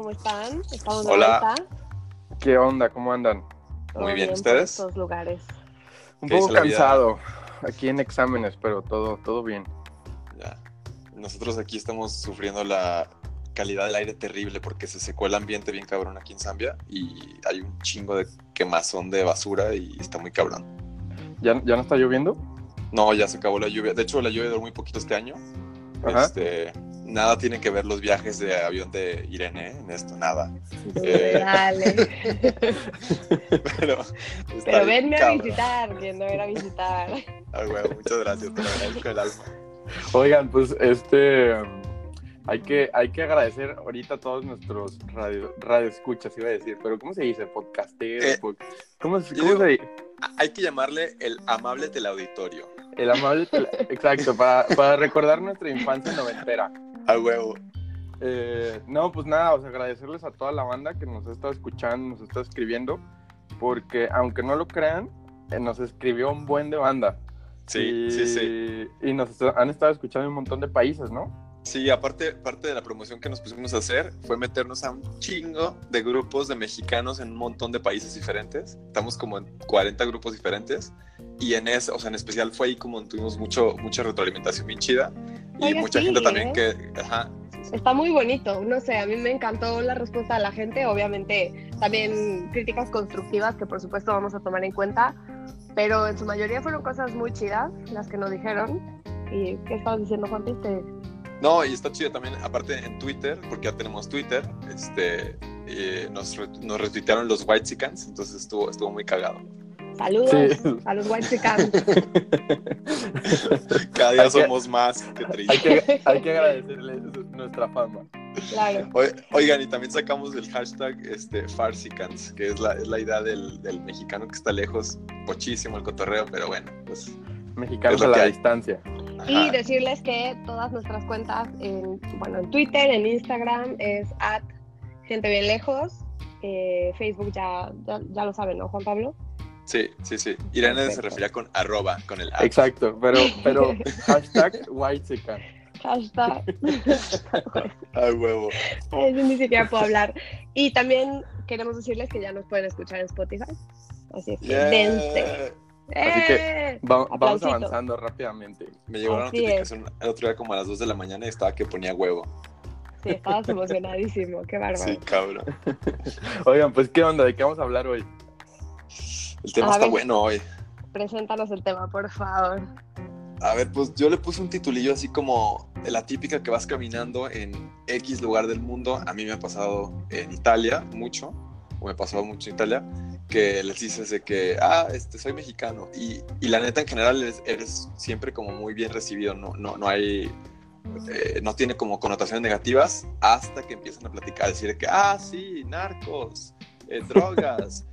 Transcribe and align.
¿Cómo 0.00 0.12
están? 0.12 0.62
Estamos 0.72 1.04
de 1.04 1.12
Hola. 1.12 1.40
vuelta. 1.40 1.64
¿Qué 2.38 2.56
onda? 2.56 2.88
¿Cómo 2.88 3.12
andan? 3.12 3.44
Muy 3.94 4.14
bien, 4.14 4.32
¿ustedes? 4.32 4.70
estos 4.70 4.96
lugares. 4.96 5.42
Un 6.22 6.28
¿Qué 6.30 6.38
poco 6.38 6.54
cansado. 6.54 7.18
Aquí 7.68 7.90
en 7.90 8.00
exámenes, 8.00 8.56
pero 8.56 8.80
todo, 8.80 9.18
todo 9.18 9.42
bien. 9.42 9.64
Ya. 10.38 10.56
Nosotros 11.14 11.58
aquí 11.58 11.76
estamos 11.76 12.14
sufriendo 12.14 12.64
la 12.64 13.10
calidad 13.52 13.84
del 13.84 13.94
aire 13.96 14.14
terrible 14.14 14.58
porque 14.58 14.86
se 14.86 14.98
secó 14.98 15.26
el 15.26 15.34
ambiente 15.34 15.70
bien 15.70 15.84
cabrón 15.84 16.16
aquí 16.16 16.32
en 16.32 16.38
Zambia 16.38 16.78
y 16.88 17.38
hay 17.46 17.60
un 17.60 17.78
chingo 17.80 18.16
de 18.16 18.26
quemazón 18.54 19.10
de 19.10 19.22
basura 19.22 19.74
y 19.74 19.98
está 20.00 20.16
muy 20.16 20.30
cabrón. 20.30 20.64
¿Ya, 21.42 21.60
ya 21.66 21.76
no 21.76 21.82
está 21.82 21.96
lloviendo? 21.96 22.38
No, 22.90 23.12
ya 23.12 23.28
se 23.28 23.36
acabó 23.36 23.58
la 23.58 23.68
lluvia. 23.68 23.92
De 23.92 24.00
hecho, 24.00 24.22
la 24.22 24.30
lluvia 24.30 24.48
duró 24.48 24.62
muy 24.62 24.72
poquito 24.72 24.98
este 24.98 25.14
año. 25.14 25.34
Ajá. 26.02 26.24
Este, 26.24 26.72
nada 27.12 27.36
tiene 27.38 27.60
que 27.60 27.70
ver 27.70 27.84
los 27.84 28.00
viajes 28.00 28.38
de 28.38 28.56
avión 28.56 28.90
de 28.90 29.26
Irene 29.30 29.68
¿eh? 29.68 29.76
en 29.78 29.90
esto, 29.90 30.16
nada. 30.16 30.50
Eh. 31.02 31.40
Dale. 31.44 32.08
Pero, 33.78 34.04
Pero 34.64 34.86
venme 34.86 35.16
a 35.16 35.30
visitar, 35.32 35.94
quien 35.96 36.18
no 36.18 36.24
era 36.26 36.44
a 36.44 36.46
visitar. 36.46 37.10
Ah, 37.52 37.64
muchas 37.96 38.18
gracias, 38.18 38.54
te 38.54 38.62
lo 38.62 38.68
agradezco 38.68 39.08
el 39.08 39.18
alma. 39.18 39.44
Oigan, 40.12 40.48
pues 40.50 40.76
este. 40.78 41.56
Hay 42.46 42.60
que, 42.60 42.88
hay 42.92 43.10
que 43.10 43.22
agradecer 43.24 43.70
ahorita 43.72 44.14
a 44.14 44.18
todos 44.20 44.44
nuestros 44.44 44.96
radio, 45.12 45.52
radioescuchas, 45.58 46.32
iba 46.38 46.46
a 46.46 46.52
decir, 46.52 46.78
pero 46.80 46.96
¿cómo 46.96 47.12
se 47.12 47.22
dice? 47.24 47.46
Podcastero. 47.46 48.24
Eh, 48.24 48.38
pod- 48.40 48.56
¿Cómo, 49.00 49.20
se- 49.20 49.34
yo 49.34 49.42
cómo 49.42 49.54
digo- 49.54 49.64
se 49.64 49.70
dice? 49.72 49.88
Hay 50.36 50.50
que 50.50 50.62
llamarle 50.62 51.16
el 51.18 51.38
amable 51.48 51.88
teleauditorio. 51.88 52.68
El 52.96 53.10
amable. 53.10 53.46
tele- 53.46 53.68
Exacto, 53.88 54.36
para, 54.36 54.66
para 54.68 54.94
recordar 54.96 55.42
nuestra 55.42 55.70
infancia 55.70 56.12
noventera. 56.12 56.72
A 57.10 57.18
huevo. 57.18 57.56
Eh, 58.20 58.80
no, 58.86 59.10
pues 59.10 59.26
nada, 59.26 59.54
o 59.54 59.60
sea, 59.60 59.70
agradecerles 59.70 60.22
a 60.22 60.30
toda 60.30 60.52
la 60.52 60.62
banda 60.62 60.94
que 60.94 61.06
nos 61.06 61.26
estado 61.26 61.52
escuchando, 61.52 62.10
nos 62.10 62.20
está 62.20 62.40
escribiendo, 62.40 63.00
porque 63.58 64.08
aunque 64.12 64.44
no 64.44 64.54
lo 64.54 64.68
crean, 64.68 65.10
eh, 65.50 65.58
nos 65.58 65.80
escribió 65.80 66.30
un 66.30 66.46
buen 66.46 66.70
de 66.70 66.76
banda. 66.76 67.18
Sí, 67.66 67.80
y, 67.80 68.10
sí, 68.12 68.26
sí. 68.26 68.88
Y 69.02 69.12
nos 69.12 69.40
han 69.42 69.70
estado 69.70 69.90
escuchando 69.90 70.24
en 70.24 70.28
un 70.28 70.34
montón 70.34 70.60
de 70.60 70.68
países, 70.68 71.10
¿no? 71.10 71.50
Sí, 71.62 71.90
aparte 71.90 72.32
parte 72.32 72.68
de 72.68 72.74
la 72.74 72.82
promoción 72.82 73.20
que 73.20 73.28
nos 73.28 73.40
pusimos 73.40 73.74
a 73.74 73.78
hacer 73.78 74.12
fue 74.26 74.36
meternos 74.36 74.82
a 74.84 74.92
un 74.92 75.02
chingo 75.18 75.76
de 75.90 76.02
grupos 76.02 76.48
de 76.48 76.56
mexicanos 76.56 77.20
en 77.20 77.32
un 77.32 77.36
montón 77.36 77.72
de 77.72 77.80
países 77.80 78.14
diferentes. 78.14 78.78
Estamos 78.86 79.18
como 79.18 79.36
en 79.38 79.46
40 79.66 80.04
grupos 80.06 80.32
diferentes 80.32 80.92
y 81.38 81.54
en 81.54 81.68
eso, 81.68 81.94
o 81.94 81.98
sea, 81.98 82.08
en 82.08 82.14
especial 82.14 82.52
fue 82.52 82.68
ahí 82.68 82.76
como 82.76 83.02
tuvimos 83.04 83.36
mucho 83.36 83.76
mucha 83.78 84.02
retroalimentación 84.02 84.66
bien 84.66 84.78
chida 84.78 85.12
y 85.60 85.74
mucha 85.74 85.98
sí, 85.98 86.06
gente 86.06 86.20
también 86.20 86.48
¿eh? 86.48 86.52
que, 86.52 87.00
ajá, 87.00 87.30
Está 87.72 87.92
muy 87.92 88.10
bonito, 88.10 88.64
no 88.64 88.80
sé, 88.80 88.98
a 88.98 89.06
mí 89.06 89.16
me 89.16 89.30
encantó 89.30 89.80
la 89.80 89.94
respuesta 89.94 90.34
de 90.34 90.40
la 90.40 90.50
gente, 90.50 90.86
obviamente 90.86 91.70
también 91.78 92.48
críticas 92.52 92.90
constructivas 92.90 93.54
que 93.54 93.64
por 93.64 93.80
supuesto 93.80 94.12
vamos 94.12 94.34
a 94.34 94.40
tomar 94.40 94.64
en 94.64 94.72
cuenta, 94.72 95.14
pero 95.76 96.08
en 96.08 96.18
su 96.18 96.24
mayoría 96.24 96.60
fueron 96.62 96.82
cosas 96.82 97.14
muy 97.14 97.32
chidas 97.32 97.70
las 97.92 98.08
que 98.08 98.16
nos 98.16 98.30
dijeron. 98.30 99.00
¿Y 99.30 99.56
qué 99.68 99.76
estabas 99.76 100.00
diciendo, 100.00 100.26
Juan? 100.26 100.44
Te... 100.44 100.82
No, 101.40 101.64
y 101.64 101.72
está 101.72 101.92
chido 101.92 102.10
también, 102.10 102.34
aparte 102.42 102.84
en 102.84 102.98
Twitter, 102.98 103.38
porque 103.48 103.66
ya 103.66 103.76
tenemos 103.76 104.08
Twitter, 104.08 104.42
este, 104.74 105.38
eh, 105.68 106.08
nos, 106.10 106.36
nos 106.60 106.80
retuitearon 106.80 107.28
los 107.28 107.46
White 107.46 107.76
entonces 107.80 108.34
estuvo, 108.34 108.68
estuvo 108.68 108.90
muy 108.90 109.04
cagado. 109.04 109.38
Saludos 110.00 110.30
Sí. 110.30 110.76
a 110.86 110.94
los 110.94 111.10
White 111.10 111.26
Chicanos. 111.28 111.70
Cada 113.92 114.12
día 114.12 114.22
Hay 114.22 114.30
que- 114.30 114.42
somos 114.42 114.66
más, 114.68 115.02
qué 115.14 115.24
triste. 115.26 115.52
Hay 115.52 115.58
que, 115.58 116.00
hay 116.04 116.22
que 116.22 116.30
agradecerles 116.30 117.02
nuestra 117.32 117.68
fama. 117.68 118.00
Claro. 118.50 118.88
Oigan, 119.32 119.60
y 119.60 119.66
también 119.66 119.90
sacamos 119.92 120.34
el 120.34 120.48
hashtag 120.50 120.96
este, 121.06 121.46
Farsicans, 121.48 122.32
que 122.32 122.46
es 122.48 122.60
la, 122.60 122.72
es 122.74 122.88
la 122.88 122.98
idea 122.98 123.20
del, 123.20 123.60
del 123.62 123.80
mexicano 123.82 124.26
que 124.26 124.36
está 124.36 124.52
lejos, 124.52 124.98
pochísimo 125.26 125.76
el 125.76 125.82
cotorreo, 125.82 126.24
pero 126.30 126.46
bueno, 126.46 126.70
pues. 126.86 127.12
Mexicanos 127.56 128.00
a 128.00 128.06
la 128.06 128.22
hay. 128.22 128.32
distancia. 128.32 128.80
Y 129.28 129.50
decirles 129.50 130.00
que 130.00 130.34
todas 130.46 130.72
nuestras 130.72 131.04
cuentas, 131.04 131.46
en, 131.60 132.00
bueno, 132.18 132.38
en 132.38 132.50
Twitter, 132.50 132.90
en 132.90 133.06
Instagram, 133.06 133.76
es 133.78 134.08
at 134.20 134.42
gente 135.04 135.28
bien 135.28 135.46
lejos. 135.46 135.92
Eh, 136.42 136.92
Facebook 136.96 137.32
ya, 137.32 137.70
ya, 137.86 138.00
ya 138.12 138.24
lo 138.24 138.32
saben, 138.32 138.56
¿no, 138.56 138.68
Juan 138.68 138.82
Pablo? 138.82 139.14
Sí, 139.70 139.88
sí, 140.02 140.18
sí. 140.18 140.36
Irene 140.52 140.80
se 140.80 140.86
Perfecto. 140.86 141.02
refería 141.02 141.28
con 141.30 141.48
arroba, 141.52 141.98
con 142.06 142.20
el 142.20 142.28
at. 142.32 142.42
Exacto, 142.42 142.98
pero, 143.00 143.20
pero 143.44 143.72
hashtag 144.06 144.62
whitesecan. 144.68 145.40
Hashtag. 145.80 146.42
Ay, 147.94 148.12
huevo. 148.14 148.48
Ay, 148.90 149.12
ni 149.12 149.36
siquiera 149.38 149.68
puedo 149.68 149.84
hablar. 149.84 150.12
Y 150.54 150.72
también 150.72 151.22
queremos 151.46 151.76
decirles 151.76 152.08
que 152.08 152.20
ya 152.20 152.32
nos 152.32 152.44
pueden 152.46 152.64
escuchar 152.66 152.98
en 152.98 153.06
Spotify. 153.06 153.44
Así 154.12 154.32
es 154.32 154.40
que 154.40 154.46
Yeah. 154.48 154.64
dense. 154.70 155.54
Así 155.94 156.20
que 156.26 156.34
¡Eh! 156.36 156.80
Va- 156.90 157.06
vamos 157.16 157.42
avanzando 157.44 157.96
rápidamente. 157.96 158.66
Me 158.88 158.98
llegó 158.98 159.18
la 159.18 159.26
Así 159.26 159.36
notificación 159.38 159.84
el 160.00 160.08
otro 160.08 160.26
día 160.28 160.36
como 160.36 160.52
a 160.52 160.56
las 160.56 160.66
2 160.66 160.80
de 160.80 160.86
la 160.86 160.94
mañana 160.94 161.26
y 161.26 161.28
estaba 161.28 161.54
que 161.54 161.64
ponía 161.64 161.94
huevo. 161.94 162.26
Sí, 163.04 163.10
estabas 163.10 163.48
emocionadísimo. 163.48 164.42
Qué 164.42 164.58
bárbaro. 164.58 164.84
Sí, 164.84 164.96
cabrón. 164.98 165.44
Oigan, 166.44 166.72
pues, 166.72 166.88
¿qué 166.90 167.02
onda? 167.04 167.24
¿De 167.24 167.34
qué 167.36 167.42
vamos 167.44 167.58
a 167.58 167.62
hablar 167.62 167.86
hoy? 167.86 168.04
El 169.42 169.52
tema 169.52 169.68
A 169.68 169.70
está 169.72 169.84
ver. 169.84 169.90
bueno 169.90 170.20
hoy. 170.20 170.42
Preséntanos 170.92 171.50
el 171.50 171.62
tema, 171.62 171.88
por 171.90 172.10
favor. 172.10 172.62
A 173.42 173.54
ver, 173.54 173.72
pues 173.72 173.94
yo 173.94 174.10
le 174.10 174.18
puse 174.18 174.42
un 174.42 174.50
titulillo 174.50 174.92
así 174.92 175.08
como 175.08 175.70
la 175.86 176.04
típica 176.04 176.42
que 176.42 176.50
vas 176.50 176.66
caminando 176.66 177.30
en 177.30 177.72
X 177.86 178.20
lugar 178.20 178.46
del 178.46 178.60
mundo. 178.60 179.02
A 179.06 179.14
mí 179.14 179.24
me 179.24 179.32
ha 179.32 179.38
pasado 179.38 179.92
en 180.10 180.32
Italia 180.32 180.84
mucho, 180.92 181.32
o 181.80 181.86
me 181.86 181.94
pasaba 181.94 182.22
mucho 182.22 182.50
en 182.50 182.56
Italia, 182.56 182.84
que 183.28 183.62
les 183.62 183.80
dices 183.80 184.10
de 184.10 184.20
que, 184.22 184.58
ah, 184.60 184.88
este, 184.92 185.18
soy 185.18 185.32
mexicano. 185.32 185.88
Y, 185.94 186.20
y 186.40 186.48
la 186.48 186.60
neta, 186.60 186.82
en 186.82 186.88
general, 186.88 187.22
eres, 187.22 187.42
eres 187.46 187.88
siempre 187.96 188.34
como 188.34 188.50
muy 188.52 188.74
bien 188.74 188.92
recibido. 188.92 189.32
No, 189.32 189.54
no, 189.56 189.78
no 189.78 189.88
hay, 189.88 190.30
eh, 191.10 191.40
no 191.42 191.54
tiene 191.54 191.76
como 191.76 191.98
connotaciones 191.98 192.42
negativas 192.42 193.06
hasta 193.22 193.62
que 193.62 193.72
empiezan 193.72 194.06
a 194.06 194.12
platicar, 194.12 194.46
a 194.46 194.48
decir 194.48 194.76
que, 194.76 194.86
ah, 194.86 195.18
sí, 195.18 195.64
narcos, 195.66 196.52
eh, 196.88 197.00
drogas. 197.08 197.86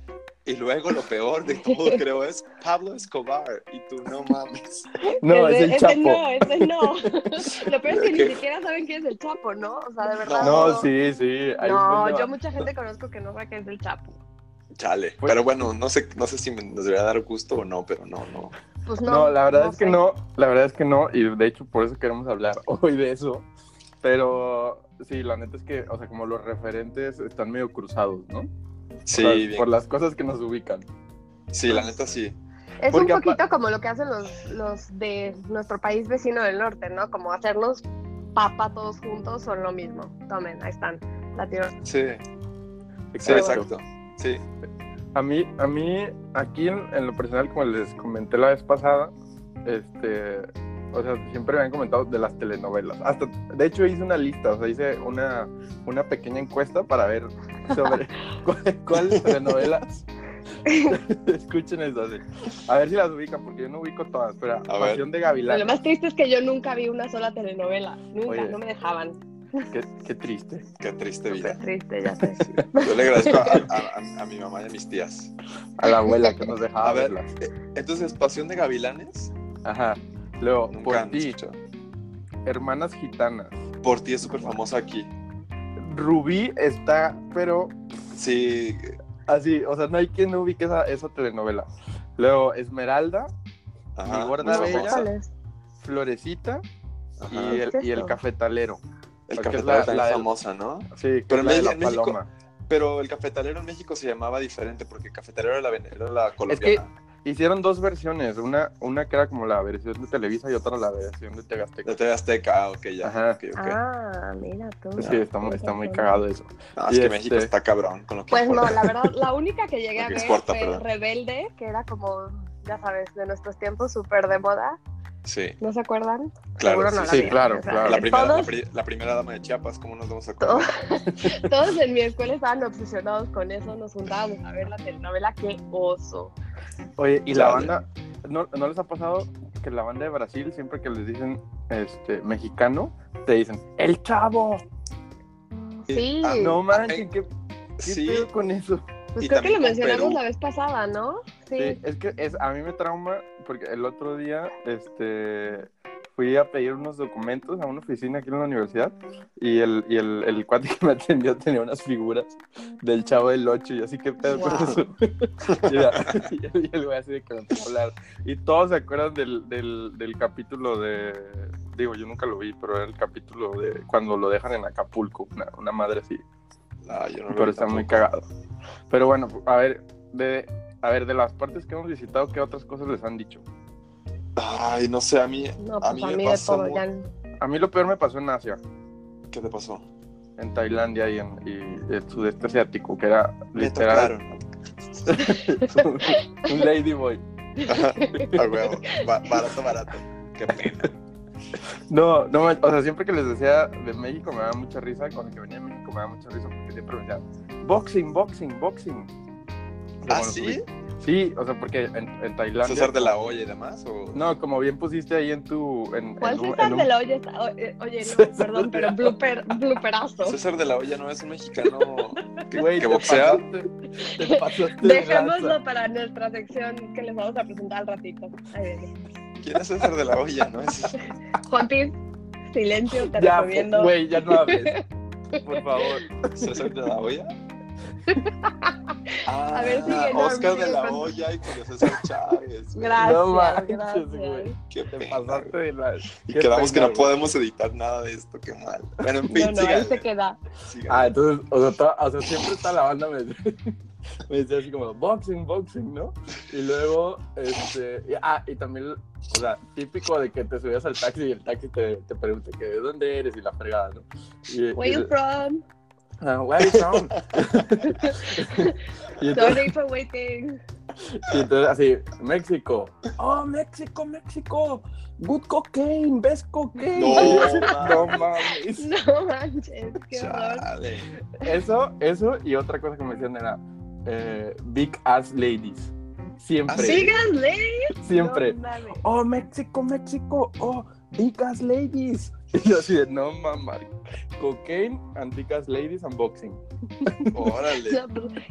Y 0.48 0.56
luego 0.56 0.90
lo 0.90 1.02
peor 1.02 1.44
de 1.44 1.56
todo, 1.56 1.90
creo, 1.98 2.24
es 2.24 2.44
Pablo 2.64 2.94
Escobar. 2.94 3.62
Y 3.72 3.80
tú, 3.88 4.02
no 4.10 4.24
mames. 4.30 4.82
No, 5.22 5.46
es 5.48 5.56
Ese- 5.56 5.64
el 5.64 5.70
ese 5.72 5.78
Chapo. 5.80 6.00
no, 6.00 6.28
ese 6.30 6.66
no. 6.66 6.94
Lo 7.70 7.82
peor 7.82 7.94
es 7.94 8.00
que 8.00 8.12
¿Qué? 8.12 8.24
ni 8.28 8.34
siquiera 8.34 8.62
saben 8.62 8.86
quién 8.86 9.04
es 9.06 9.12
el 9.12 9.18
Chapo, 9.18 9.54
¿no? 9.54 9.78
O 9.78 9.92
sea, 9.94 10.08
de 10.08 10.16
verdad. 10.16 10.42
No, 10.44 10.80
sí, 10.80 11.12
sí. 11.14 11.52
No, 11.68 12.18
yo 12.18 12.26
mucha 12.28 12.50
gente 12.50 12.74
conozco 12.74 13.10
que 13.10 13.20
no 13.20 13.32
sabe 13.34 13.48
qué 13.48 13.58
es 13.58 13.66
el 13.66 13.78
Chapo. 13.78 14.10
Chale. 14.76 15.14
Pues- 15.20 15.30
pero 15.32 15.44
bueno, 15.44 15.72
no 15.74 15.88
sé, 15.88 16.08
no 16.16 16.26
sé 16.26 16.38
si 16.38 16.50
me- 16.50 16.62
nos 16.62 16.84
debería 16.84 17.04
dar 17.04 17.20
gusto 17.22 17.56
o 17.56 17.64
no, 17.64 17.84
pero 17.84 18.06
no, 18.06 18.24
no. 18.32 18.50
Pues 18.86 19.00
no. 19.02 19.10
No, 19.10 19.30
la 19.30 19.44
verdad 19.44 19.68
es 19.70 19.76
que 19.76 19.84
no, 19.86 20.14
la 20.36 20.46
verdad 20.46 20.64
es 20.64 20.72
que 20.72 20.84
no, 20.86 21.08
y 21.12 21.24
de 21.36 21.46
hecho 21.46 21.66
por 21.66 21.84
eso 21.84 21.96
queremos 21.98 22.26
hablar 22.26 22.54
hoy 22.66 22.96
de 22.96 23.10
eso, 23.10 23.42
Pero 24.00 24.82
sí, 25.06 25.22
la 25.22 25.36
neta 25.36 25.56
es 25.56 25.62
que, 25.64 25.84
o 25.90 25.98
sea, 25.98 26.06
como 26.06 26.24
los 26.24 26.42
referentes 26.44 27.18
están 27.20 27.50
medio 27.50 27.68
cruzados, 27.70 28.20
¿no? 28.28 28.44
Sí, 29.04 29.22
sea, 29.22 29.32
bien. 29.32 29.56
por 29.56 29.68
las 29.68 29.86
cosas 29.86 30.14
que 30.14 30.24
nos 30.24 30.40
ubican. 30.40 30.80
sí, 31.50 31.68
la 31.68 31.84
neta 31.84 32.06
sí. 32.06 32.32
Es 32.80 32.92
Porque 32.92 33.12
un 33.12 33.20
poquito 33.20 33.48
como 33.48 33.70
lo 33.70 33.80
que 33.80 33.88
hacen 33.88 34.08
los, 34.08 34.50
los 34.52 34.98
de 34.98 35.34
nuestro 35.48 35.78
país 35.80 36.06
vecino 36.06 36.42
del 36.42 36.58
norte, 36.58 36.88
¿no? 36.90 37.10
Como 37.10 37.32
hacernos 37.32 37.82
papa 38.34 38.72
todos 38.72 39.00
juntos 39.00 39.42
son 39.42 39.62
lo 39.64 39.72
mismo. 39.72 40.02
Tomen, 40.28 40.62
ahí 40.62 40.70
están. 40.70 41.00
Latino. 41.36 41.64
Sí, 41.82 42.02
sí, 42.02 43.32
Exacto. 43.32 43.38
exacto. 43.38 43.76
Sí, 44.16 44.36
A 45.14 45.22
mí, 45.22 45.44
a 45.58 45.66
mí, 45.66 46.06
aquí 46.34 46.68
en, 46.68 46.78
en 46.94 47.06
lo 47.06 47.16
personal, 47.16 47.48
como 47.48 47.64
les 47.64 47.92
comenté 47.94 48.38
la 48.38 48.50
vez 48.50 48.62
pasada, 48.62 49.10
este, 49.66 50.42
o 50.92 51.02
sea, 51.02 51.14
siempre 51.30 51.56
me 51.56 51.62
han 51.64 51.70
comentado 51.70 52.04
de 52.04 52.18
las 52.18 52.36
telenovelas. 52.38 53.00
Hasta, 53.02 53.26
de 53.54 53.66
hecho, 53.66 53.84
hice 53.86 54.02
una 54.02 54.16
lista, 54.16 54.52
o 54.52 54.58
sea, 54.58 54.68
hice 54.68 54.98
una, 54.98 55.46
una 55.86 56.02
pequeña 56.08 56.38
encuesta 56.40 56.82
para 56.82 57.06
ver 57.06 57.24
sobre 57.74 58.06
cuál- 58.44 58.76
cuáles 58.86 59.22
telenovelas. 59.22 60.04
Escuchen 61.26 61.80
eso, 61.82 62.02
así. 62.02 62.16
A 62.68 62.78
ver 62.78 62.88
si 62.88 62.94
las 62.96 63.10
ubican, 63.10 63.44
porque 63.44 63.62
yo 63.62 63.68
no 63.68 63.80
ubico 63.80 64.04
todas, 64.06 64.34
pero. 64.40 64.62
Pasión 64.62 65.10
de 65.10 65.18
Lo 65.18 65.24
Gavilán. 65.26 65.66
más 65.66 65.82
triste 65.82 66.06
es 66.06 66.14
que 66.14 66.28
yo 66.28 66.40
nunca 66.40 66.74
vi 66.74 66.88
una 66.88 67.08
sola 67.08 67.32
telenovela. 67.32 67.96
Nunca, 68.14 68.28
Oye. 68.42 68.48
no 68.48 68.58
me 68.58 68.66
dejaban. 68.66 69.12
Qué, 69.72 69.80
qué 70.06 70.14
triste. 70.14 70.62
qué 70.78 70.92
triste 70.92 71.28
Qué 71.30 71.34
vida. 71.34 71.58
triste, 71.58 72.02
ya 72.02 72.14
sé. 72.16 72.34
Sí. 72.36 72.52
Yo 72.86 72.94
le 72.94 73.02
agradezco 73.02 73.38
a, 73.38 73.42
a- 73.42 73.98
a- 74.18 74.22
a 74.22 74.26
mi 74.26 74.38
mamá 74.38 74.62
y 74.62 74.64
a 74.66 74.68
mis 74.68 74.88
tías. 74.88 75.32
A 75.78 75.88
la 75.88 75.98
abuela 75.98 76.34
que 76.36 76.46
nos 76.46 76.60
dejaba 76.60 76.90
A 76.90 76.92
ver, 76.92 77.12
verlas. 77.12 77.32
eh, 77.40 77.50
entonces, 77.76 78.12
Pasión 78.14 78.48
de 78.48 78.56
Gavilanes, 78.56 79.32
Ajá. 79.64 79.94
Luego, 80.40 80.70
nunca 80.72 80.82
por 81.02 81.10
ti. 81.10 81.34
Hermanas 82.46 82.92
Gitanas. 82.94 83.48
Por 83.82 84.00
ti 84.00 84.14
es 84.14 84.22
súper 84.22 84.40
famosa 84.40 84.78
aquí. 84.78 85.06
Rubí 85.96 86.52
está, 86.56 87.16
pero 87.34 87.68
Sí, 88.14 88.76
así, 89.26 89.62
o 89.64 89.76
sea, 89.76 89.86
no 89.88 89.98
hay 89.98 90.08
quien 90.08 90.30
no 90.30 90.40
ubique 90.40 90.64
esa, 90.64 90.82
esa 90.84 91.08
telenovela. 91.08 91.64
Luego, 92.16 92.54
Esmeralda, 92.54 93.26
ajá. 93.96 94.18
Mi 94.18 94.26
gorda 94.28 94.54
sé 94.54 94.62
bella. 94.62 95.20
Florecita 95.82 96.60
Ajá. 97.20 97.54
y 97.54 97.60
el, 97.60 97.70
¿Qué 97.70 97.78
es 97.78 97.84
y 97.84 97.90
el 97.92 98.04
cafetalero. 98.04 98.78
El 99.28 99.38
es 99.38 99.44
cafetalero 99.44 99.86
la- 99.86 99.94
la 99.94 100.02
es 100.04 100.08
del- 100.08 100.18
famosa, 100.18 100.54
¿no? 100.54 100.78
Sí, 100.96 101.08
que 101.08 101.24
Pero 101.28 101.40
es 101.42 101.46
la 101.46 101.52
de 101.52 101.58
en 101.58 101.64
la 101.64 101.70
México- 101.70 101.72
en 101.72 101.78
México- 101.78 102.04
paloma. 102.04 102.26
Pero 102.68 103.00
el 103.00 103.08
cafetalero 103.08 103.60
en 103.60 103.66
México 103.66 103.96
se 103.96 104.06
llamaba 104.08 104.40
diferente 104.40 104.84
porque 104.84 105.08
el 105.08 105.14
cafetalero 105.14 105.56
era 105.56 105.70
la, 105.70 105.76
era 105.76 106.08
la 106.10 106.26
Es 106.26 106.30
que 106.32 106.36
colombiana. 106.36 106.88
Hicieron 107.30 107.62
dos 107.62 107.80
versiones, 107.80 108.36
una, 108.38 108.70
una 108.80 109.06
que 109.06 109.16
era 109.16 109.26
como 109.26 109.46
la 109.46 109.60
versión 109.62 109.94
de 110.00 110.06
Televisa 110.06 110.50
y 110.50 110.54
otra 110.54 110.76
la 110.76 110.90
versión 110.90 111.34
de 111.34 111.42
TV 111.42 111.62
Azteca. 111.62 111.90
De 111.90 111.96
TV 111.96 112.12
Azteca, 112.12 112.64
ah, 112.64 112.70
ok, 112.70 112.86
ya. 112.88 113.08
Ajá. 113.08 113.30
ok, 113.32 113.44
ok. 113.52 113.58
Ah, 113.66 114.34
mira 114.40 114.68
tú. 114.82 114.90
Sí, 115.02 115.16
está, 115.16 115.38
muy- 115.38 115.54
está 115.54 115.72
muy 115.72 115.90
cagado 115.90 116.26
eso. 116.26 116.44
No, 116.76 116.88
es 116.88 116.92
y 116.92 116.98
que 117.00 117.04
este- 117.06 117.08
México 117.08 117.34
está 117.36 117.60
cabrón 117.62 118.04
con 118.04 118.18
lo 118.18 118.26
que 118.26 118.30
Pues 118.30 118.48
no, 118.48 118.68
la 118.68 118.82
verdad, 118.82 119.04
la 119.14 119.32
única 119.32 119.66
que 119.66 119.80
llegué 119.80 120.00
a 120.00 120.08
ver 120.08 120.18
exporta, 120.18 120.52
fue 120.54 120.60
perdón. 120.60 120.80
Rebelde, 120.82 121.48
que 121.56 121.66
era 121.66 121.84
como, 121.84 122.28
ya 122.64 122.78
sabes, 122.78 123.12
de 123.14 123.26
nuestros 123.26 123.58
tiempos 123.58 123.92
súper 123.92 124.28
de 124.28 124.38
moda. 124.38 124.78
Sí, 125.24 125.50
¿No 125.60 125.72
se 125.74 125.80
acuerdan? 125.80 126.32
claro. 126.56 126.80
Seguro 126.80 126.90
sí, 126.90 126.96
no 126.96 127.02
la 127.02 127.08
sí, 127.08 127.16
vieron, 127.16 127.30
claro, 127.30 127.58
o 127.58 127.62
sea, 127.62 127.72
claro. 127.72 127.90
La 127.90 128.00
primera, 128.00 128.22
la, 128.22 128.28
Todos, 128.32 128.46
pri- 128.46 128.64
la 128.72 128.84
primera 128.84 129.14
dama 129.14 129.32
de 129.32 129.42
Chiapas, 129.42 129.78
¿cómo 129.78 129.94
nos 129.96 130.08
vamos 130.08 130.26
a 130.28 130.34
todos, 130.34 130.64
acordar? 130.64 131.00
todos 131.50 131.76
en 131.76 131.92
mi 131.92 132.00
escuela 132.00 132.34
estaban 132.34 132.64
obsesionados 132.64 133.28
con 133.30 133.50
eso, 133.50 133.74
nos 133.74 133.92
juntábamos 133.92 134.38
a 134.44 134.52
ver 134.52 134.68
la 134.70 134.76
telenovela, 134.76 135.34
qué 135.34 135.58
oso. 135.70 136.32
Oye, 136.96 137.22
y 137.24 137.34
la 137.34 137.48
banda, 137.48 137.84
¿no, 138.28 138.48
¿no 138.56 138.68
les 138.68 138.78
ha 138.78 138.84
pasado 138.84 139.26
que 139.62 139.70
la 139.70 139.82
banda 139.82 140.04
de 140.04 140.10
Brasil, 140.10 140.52
siempre 140.52 140.80
que 140.80 140.90
les 140.90 141.06
dicen 141.06 141.40
este 141.70 142.20
mexicano, 142.22 142.92
te 143.26 143.32
dicen, 143.34 143.60
¡El 143.78 144.00
Chavo! 144.02 144.56
Sí, 145.86 146.22
Ah, 146.24 146.34
No 146.42 146.62
manches, 146.62 147.08
¿qué, 147.10 147.22
qué 147.22 147.82
Sí, 147.82 148.06
pedo 148.08 148.28
con 148.28 148.50
eso? 148.50 148.80
pues 149.14 149.24
y 149.24 149.28
creo 149.28 149.40
que 149.42 149.50
lo 149.50 149.60
mencionamos 149.60 150.02
Perú. 150.02 150.12
la 150.14 150.22
vez 150.24 150.36
pasada, 150.36 150.86
¿no? 150.86 151.20
Sí. 151.48 151.56
Sí, 151.58 151.80
es 151.82 151.96
que 151.96 152.12
es, 152.18 152.36
a 152.40 152.52
mí 152.52 152.62
me 152.62 152.72
trauma 152.74 153.16
porque 153.46 153.64
el 153.66 153.84
otro 153.86 154.16
día 154.18 154.48
este, 154.66 155.66
fui 156.18 156.36
a 156.36 156.50
pedir 156.50 156.72
unos 156.74 156.96
documentos 156.96 157.60
a 157.60 157.66
una 157.66 157.78
oficina 157.78 158.18
aquí 158.18 158.28
en 158.28 158.40
la 158.40 158.46
universidad 158.46 158.90
y 159.40 159.60
el, 159.60 159.84
y 159.88 159.98
el, 159.98 160.24
el 160.26 160.44
cuate 160.46 160.66
que 160.68 160.84
me 160.84 160.90
atendió 160.90 161.36
tenía 161.36 161.62
unas 161.62 161.80
figuras 161.80 162.26
del 162.82 163.04
chavo 163.04 163.28
del 163.28 163.46
8 163.46 163.74
y 163.74 163.82
así 163.84 163.98
que 163.98 164.12
pedo 164.12 164.40
con 164.40 164.50
Wow. 164.50 164.62
eso. 164.68 164.86
y, 165.70 166.34
y 166.66 166.70
el 166.72 166.86
güey 166.86 166.98
así 166.98 167.12
de 167.12 167.22
que 167.22 167.34
hablar. 167.64 167.92
Y 168.24 168.34
todos 168.34 168.70
se 168.70 168.76
acuerdan 168.78 169.14
del, 169.14 169.48
del, 169.48 169.92
del 169.96 170.18
capítulo 170.18 170.76
de... 170.80 171.12
Digo, 171.76 171.94
yo 171.94 172.04
nunca 172.04 172.26
lo 172.26 172.36
vi, 172.38 172.52
pero 172.52 172.74
era 172.74 172.86
el 172.86 172.96
capítulo 172.96 173.52
de 173.52 173.82
cuando 173.86 174.16
lo 174.16 174.28
dejan 174.28 174.54
en 174.54 174.64
Acapulco, 174.64 175.28
una, 175.30 175.46
una 175.56 175.70
madre 175.70 176.00
así. 176.00 176.18
Ah, 176.90 177.06
yo 177.16 177.28
no 177.28 177.36
Pero 177.36 177.52
está 177.52 177.66
muy 177.68 177.86
cagado. 177.86 178.22
Pero 178.90 179.06
bueno, 179.06 179.28
a 179.46 179.54
ver, 179.54 179.84
de, 180.12 180.46
a 180.82 180.90
ver, 180.90 181.06
de 181.06 181.14
las 181.14 181.32
partes 181.32 181.64
que 181.64 181.76
hemos 181.76 181.86
visitado, 181.86 182.26
¿qué 182.26 182.40
otras 182.40 182.64
cosas 182.64 182.88
les 182.88 183.04
han 183.04 183.16
dicho? 183.16 183.40
Ay, 184.40 184.88
no 184.88 185.00
sé, 185.00 185.20
a 185.20 185.26
mí, 185.28 185.44
No, 185.64 185.76
a 185.76 185.80
pues 185.80 185.94
mí 185.94 186.02
a 186.02 186.06
me 186.08 186.16
mí 186.16 186.24
de 186.24 186.30
pasa 186.30 186.56
todo, 186.56 186.68
ya. 186.74 186.88
A 187.40 187.46
mí 187.48 187.58
lo 187.58 187.70
peor 187.70 187.86
me 187.86 187.96
pasó 187.96 188.18
en 188.18 188.30
Asia, 188.30 188.56
¿Qué 189.30 189.40
te 189.40 189.48
pasó? 189.48 189.80
en 190.38 190.54
Tailandia 190.54 191.10
y 191.10 191.18
en 191.18 191.36
y 191.44 191.92
el 191.92 192.08
sudeste 192.08 192.46
asiático, 192.46 192.96
que 192.96 193.06
era 193.06 193.34
Me 193.52 193.62
literal 193.62 194.18
tocaron. 194.18 194.38
un 196.52 196.60
ladyboy. 196.60 197.18
A 198.38 198.42
huevo, 198.48 198.80
ba- 199.06 199.22
barato, 199.28 199.62
barato. 199.62 199.98
Qué 200.34 200.46
pena. 200.46 200.90
No, 201.90 202.26
no, 202.28 202.44
o 202.44 202.70
sea, 202.70 202.82
siempre 202.82 203.04
que 203.04 203.12
les 203.12 203.26
decía 203.26 203.66
de 203.66 203.92
México 203.94 204.30
me 204.32 204.38
daba 204.38 204.52
mucha 204.52 204.80
risa, 204.80 205.08
con 205.10 205.26
el 205.28 205.34
que 205.34 205.40
venía 205.40 205.58
de 205.60 205.66
México 205.66 205.90
me 205.92 206.00
daba 206.00 206.14
mucha 206.14 206.28
risa 206.30 206.48
porque 206.48 206.72
siempre 206.72 206.96
me 206.96 207.64
boxing, 207.64 208.12
boxing, 208.12 208.60
boxing. 208.60 209.06
¿Ah, 210.08 210.22
sí? 210.22 210.42
subí- 210.42 210.64
Sí, 211.00 211.32
o 211.38 211.44
sea, 211.44 211.58
porque 211.58 211.84
en, 211.84 211.96
en 211.96 212.36
Tailandia. 212.36 212.64
¿César 212.74 212.92
de 212.92 213.00
la 213.00 213.16
olla 213.16 213.40
y 213.40 213.44
demás? 213.44 213.84
O... 213.88 214.10
No, 214.14 214.38
como 214.38 214.58
bien 214.58 214.78
pusiste 214.78 215.14
ahí 215.14 215.30
en 215.30 215.44
tu. 215.44 215.94
En, 215.94 216.16
¿Cuál 216.16 216.34
en 216.34 216.40
César 216.40 216.66
en 216.66 216.72
un- 216.72 216.78
de 216.78 216.84
la 216.84 216.98
olla 216.98 217.14
está? 217.14 217.50
eh, 217.56 217.76
Oye, 217.80 218.04
no, 218.18 218.36
perdón, 218.36 218.70
pero 218.70 218.92
blooper, 218.92 219.44
blooperazo. 219.56 220.24
César 220.26 220.56
de 220.56 220.64
la 220.64 220.76
olla 220.76 220.96
no 220.98 221.08
es 221.08 221.22
un 221.22 221.30
mexicano 221.30 221.78
que, 222.50 222.60
Güey, 222.60 222.76
que 222.80 222.86
te 222.88 222.92
boxea. 222.92 223.32
pasaste- 223.34 224.26
te 224.26 224.36
pasaste 224.38 224.76
de 224.82 224.94
Dejémoslo 224.94 225.62
para 225.64 225.88
nuestra 225.88 226.30
sección 226.30 226.76
que 226.94 227.02
les 227.02 227.14
vamos 227.14 227.36
a 227.36 227.44
presentar 227.44 227.80
al 227.82 227.86
ratito. 227.86 228.28
Ahí. 228.54 228.76
¿Quién 229.42 229.56
es 229.56 229.68
César 229.68 229.94
de 229.94 230.04
la 230.04 230.18
olla? 230.18 230.48
¿No 230.52 230.60
es? 230.62 230.82
Silencio, 232.52 233.10
te 233.10 233.20
Ya, 233.20 233.40
recomiendo. 233.40 233.82
güey, 233.82 234.08
ya 234.08 234.20
no 234.20 234.32
hables. 234.32 234.84
Por 235.44 235.62
favor. 235.62 236.00
¿César 236.34 236.70
de 236.72 236.80
la 236.80 236.96
olla? 236.98 237.26
Ah, 239.26 239.58
A 239.58 239.62
ver, 239.62 239.84
sigue, 239.84 240.12
no, 240.14 240.20
Oscar 240.20 240.56
de 240.56 240.70
la 240.70 240.82
olla 240.90 241.32
y 241.32 241.38
Julio 241.38 241.64
César 241.64 241.92
Chávez. 242.06 242.74
güey. 242.74 242.84
Gracias, 242.86 243.12
No 243.12 243.26
manches, 243.34 243.76
gracias. 243.76 244.08
güey. 244.08 244.54
Qué 244.70 244.84
Te 244.84 245.06
pasaste 245.08 245.56
de 245.58 245.72
la. 245.72 245.96
Y 245.96 246.32
qué 246.32 246.38
quedamos 246.40 246.72
que 246.72 246.74
pena, 246.74 246.86
no 246.88 246.92
güey. 246.94 246.96
podemos 247.06 247.34
editar 247.34 247.74
nada 247.74 248.02
de 248.02 248.12
esto, 248.12 248.40
qué 248.40 248.54
mal. 248.54 248.80
Bueno, 248.98 249.18
en 249.20 249.28
fin, 249.28 249.46
No, 249.46 249.52
no, 249.52 249.60
ahí 249.60 249.66
síganle, 249.66 249.84
se 249.84 250.00
queda. 250.00 250.38
síganle. 250.68 250.88
Ah, 250.90 251.06
entonces, 251.06 251.46
o 251.50 251.60
sea, 251.60 251.72
toda- 251.72 251.96
o 252.00 252.10
sea, 252.10 252.20
siempre 252.20 252.52
está 252.54 252.72
la 252.72 252.82
banda 252.82 253.08
me, 253.08 253.18
me 254.30 254.36
decía 254.38 254.58
así 254.58 254.70
como 254.70 254.94
boxing, 254.94 255.46
boxing, 255.46 255.94
¿no? 255.94 256.12
Y 256.52 256.62
luego, 256.62 257.18
este, 257.36 258.02
y- 258.08 258.14
ah, 258.22 258.42
y 258.46 258.54
también, 258.56 258.90
o 258.92 259.38
sea, 259.40 259.58
típico 259.74 260.18
de 260.20 260.30
que 260.30 260.44
te 260.44 260.60
subías 260.60 260.84
al 260.86 260.98
taxi 260.98 261.24
y 261.24 261.32
el 261.32 261.42
taxi 261.44 261.68
te, 261.68 261.96
te 261.96 262.14
pregunta 262.14 262.50
que 262.58 262.64
de 262.64 262.80
dónde 262.80 263.18
eres 263.18 263.36
y 263.36 263.40
la 263.40 263.52
fregada, 263.52 263.90
¿no? 263.94 264.02
Y, 264.52 264.72
Where 264.72 264.90
y- 264.92 264.94
you 264.96 265.06
from? 265.08 265.62
Ah, 266.20 266.42
where 266.42 266.62
you 266.64 266.70
from? 266.70 267.08
y, 269.20 269.28
entonces, 269.28 269.54
Sorry 269.54 269.70
for 269.70 269.84
waiting. 269.86 270.60
y 271.34 271.40
entonces 271.40 271.68
así, 271.68 271.98
México. 272.20 272.88
Oh, 273.18 273.44
México, 273.46 274.04
México. 274.04 274.82
Good 275.20 275.42
cocaine, 275.48 276.20
best 276.20 276.48
cocaine. 276.52 277.00
No, 277.00 277.60
no 277.88 278.06
mames. 278.18 278.86
No 278.86 279.26
manches, 279.26 279.92
qué 280.08 280.20
horror. 280.20 280.82
Eso, 281.40 281.92
eso 282.00 282.36
y 282.44 282.54
otra 282.54 282.80
cosa 282.80 282.96
que 282.96 283.02
me 283.02 283.14
decían 283.14 283.36
era 283.36 283.58
eh, 284.06 284.54
Big 284.66 284.98
Ass 285.04 285.32
Ladies. 285.32 285.92
Siempre, 286.36 286.76
¿Ah, 286.78 286.82
sí? 286.82 287.00
Síganle. 287.00 287.56
siempre. 288.02 288.54
No 288.54 288.60
mames. 288.62 288.92
Oh, 289.02 289.24
México, 289.24 289.82
México. 289.82 290.52
Oh, 290.60 290.84
Big 291.10 291.42
Ass 291.42 291.60
Ladies. 291.60 292.32
Y 292.64 292.68
yo 292.68 292.78
así 292.78 292.94
de, 292.94 293.06
no 293.06 293.32
mamá. 293.32 293.78
Cocaine 294.40 294.98
Ass 295.16 295.68
Ladies 295.68 296.02
and 296.04 296.16
Boxing. 296.16 296.54
Órale. 297.34 297.90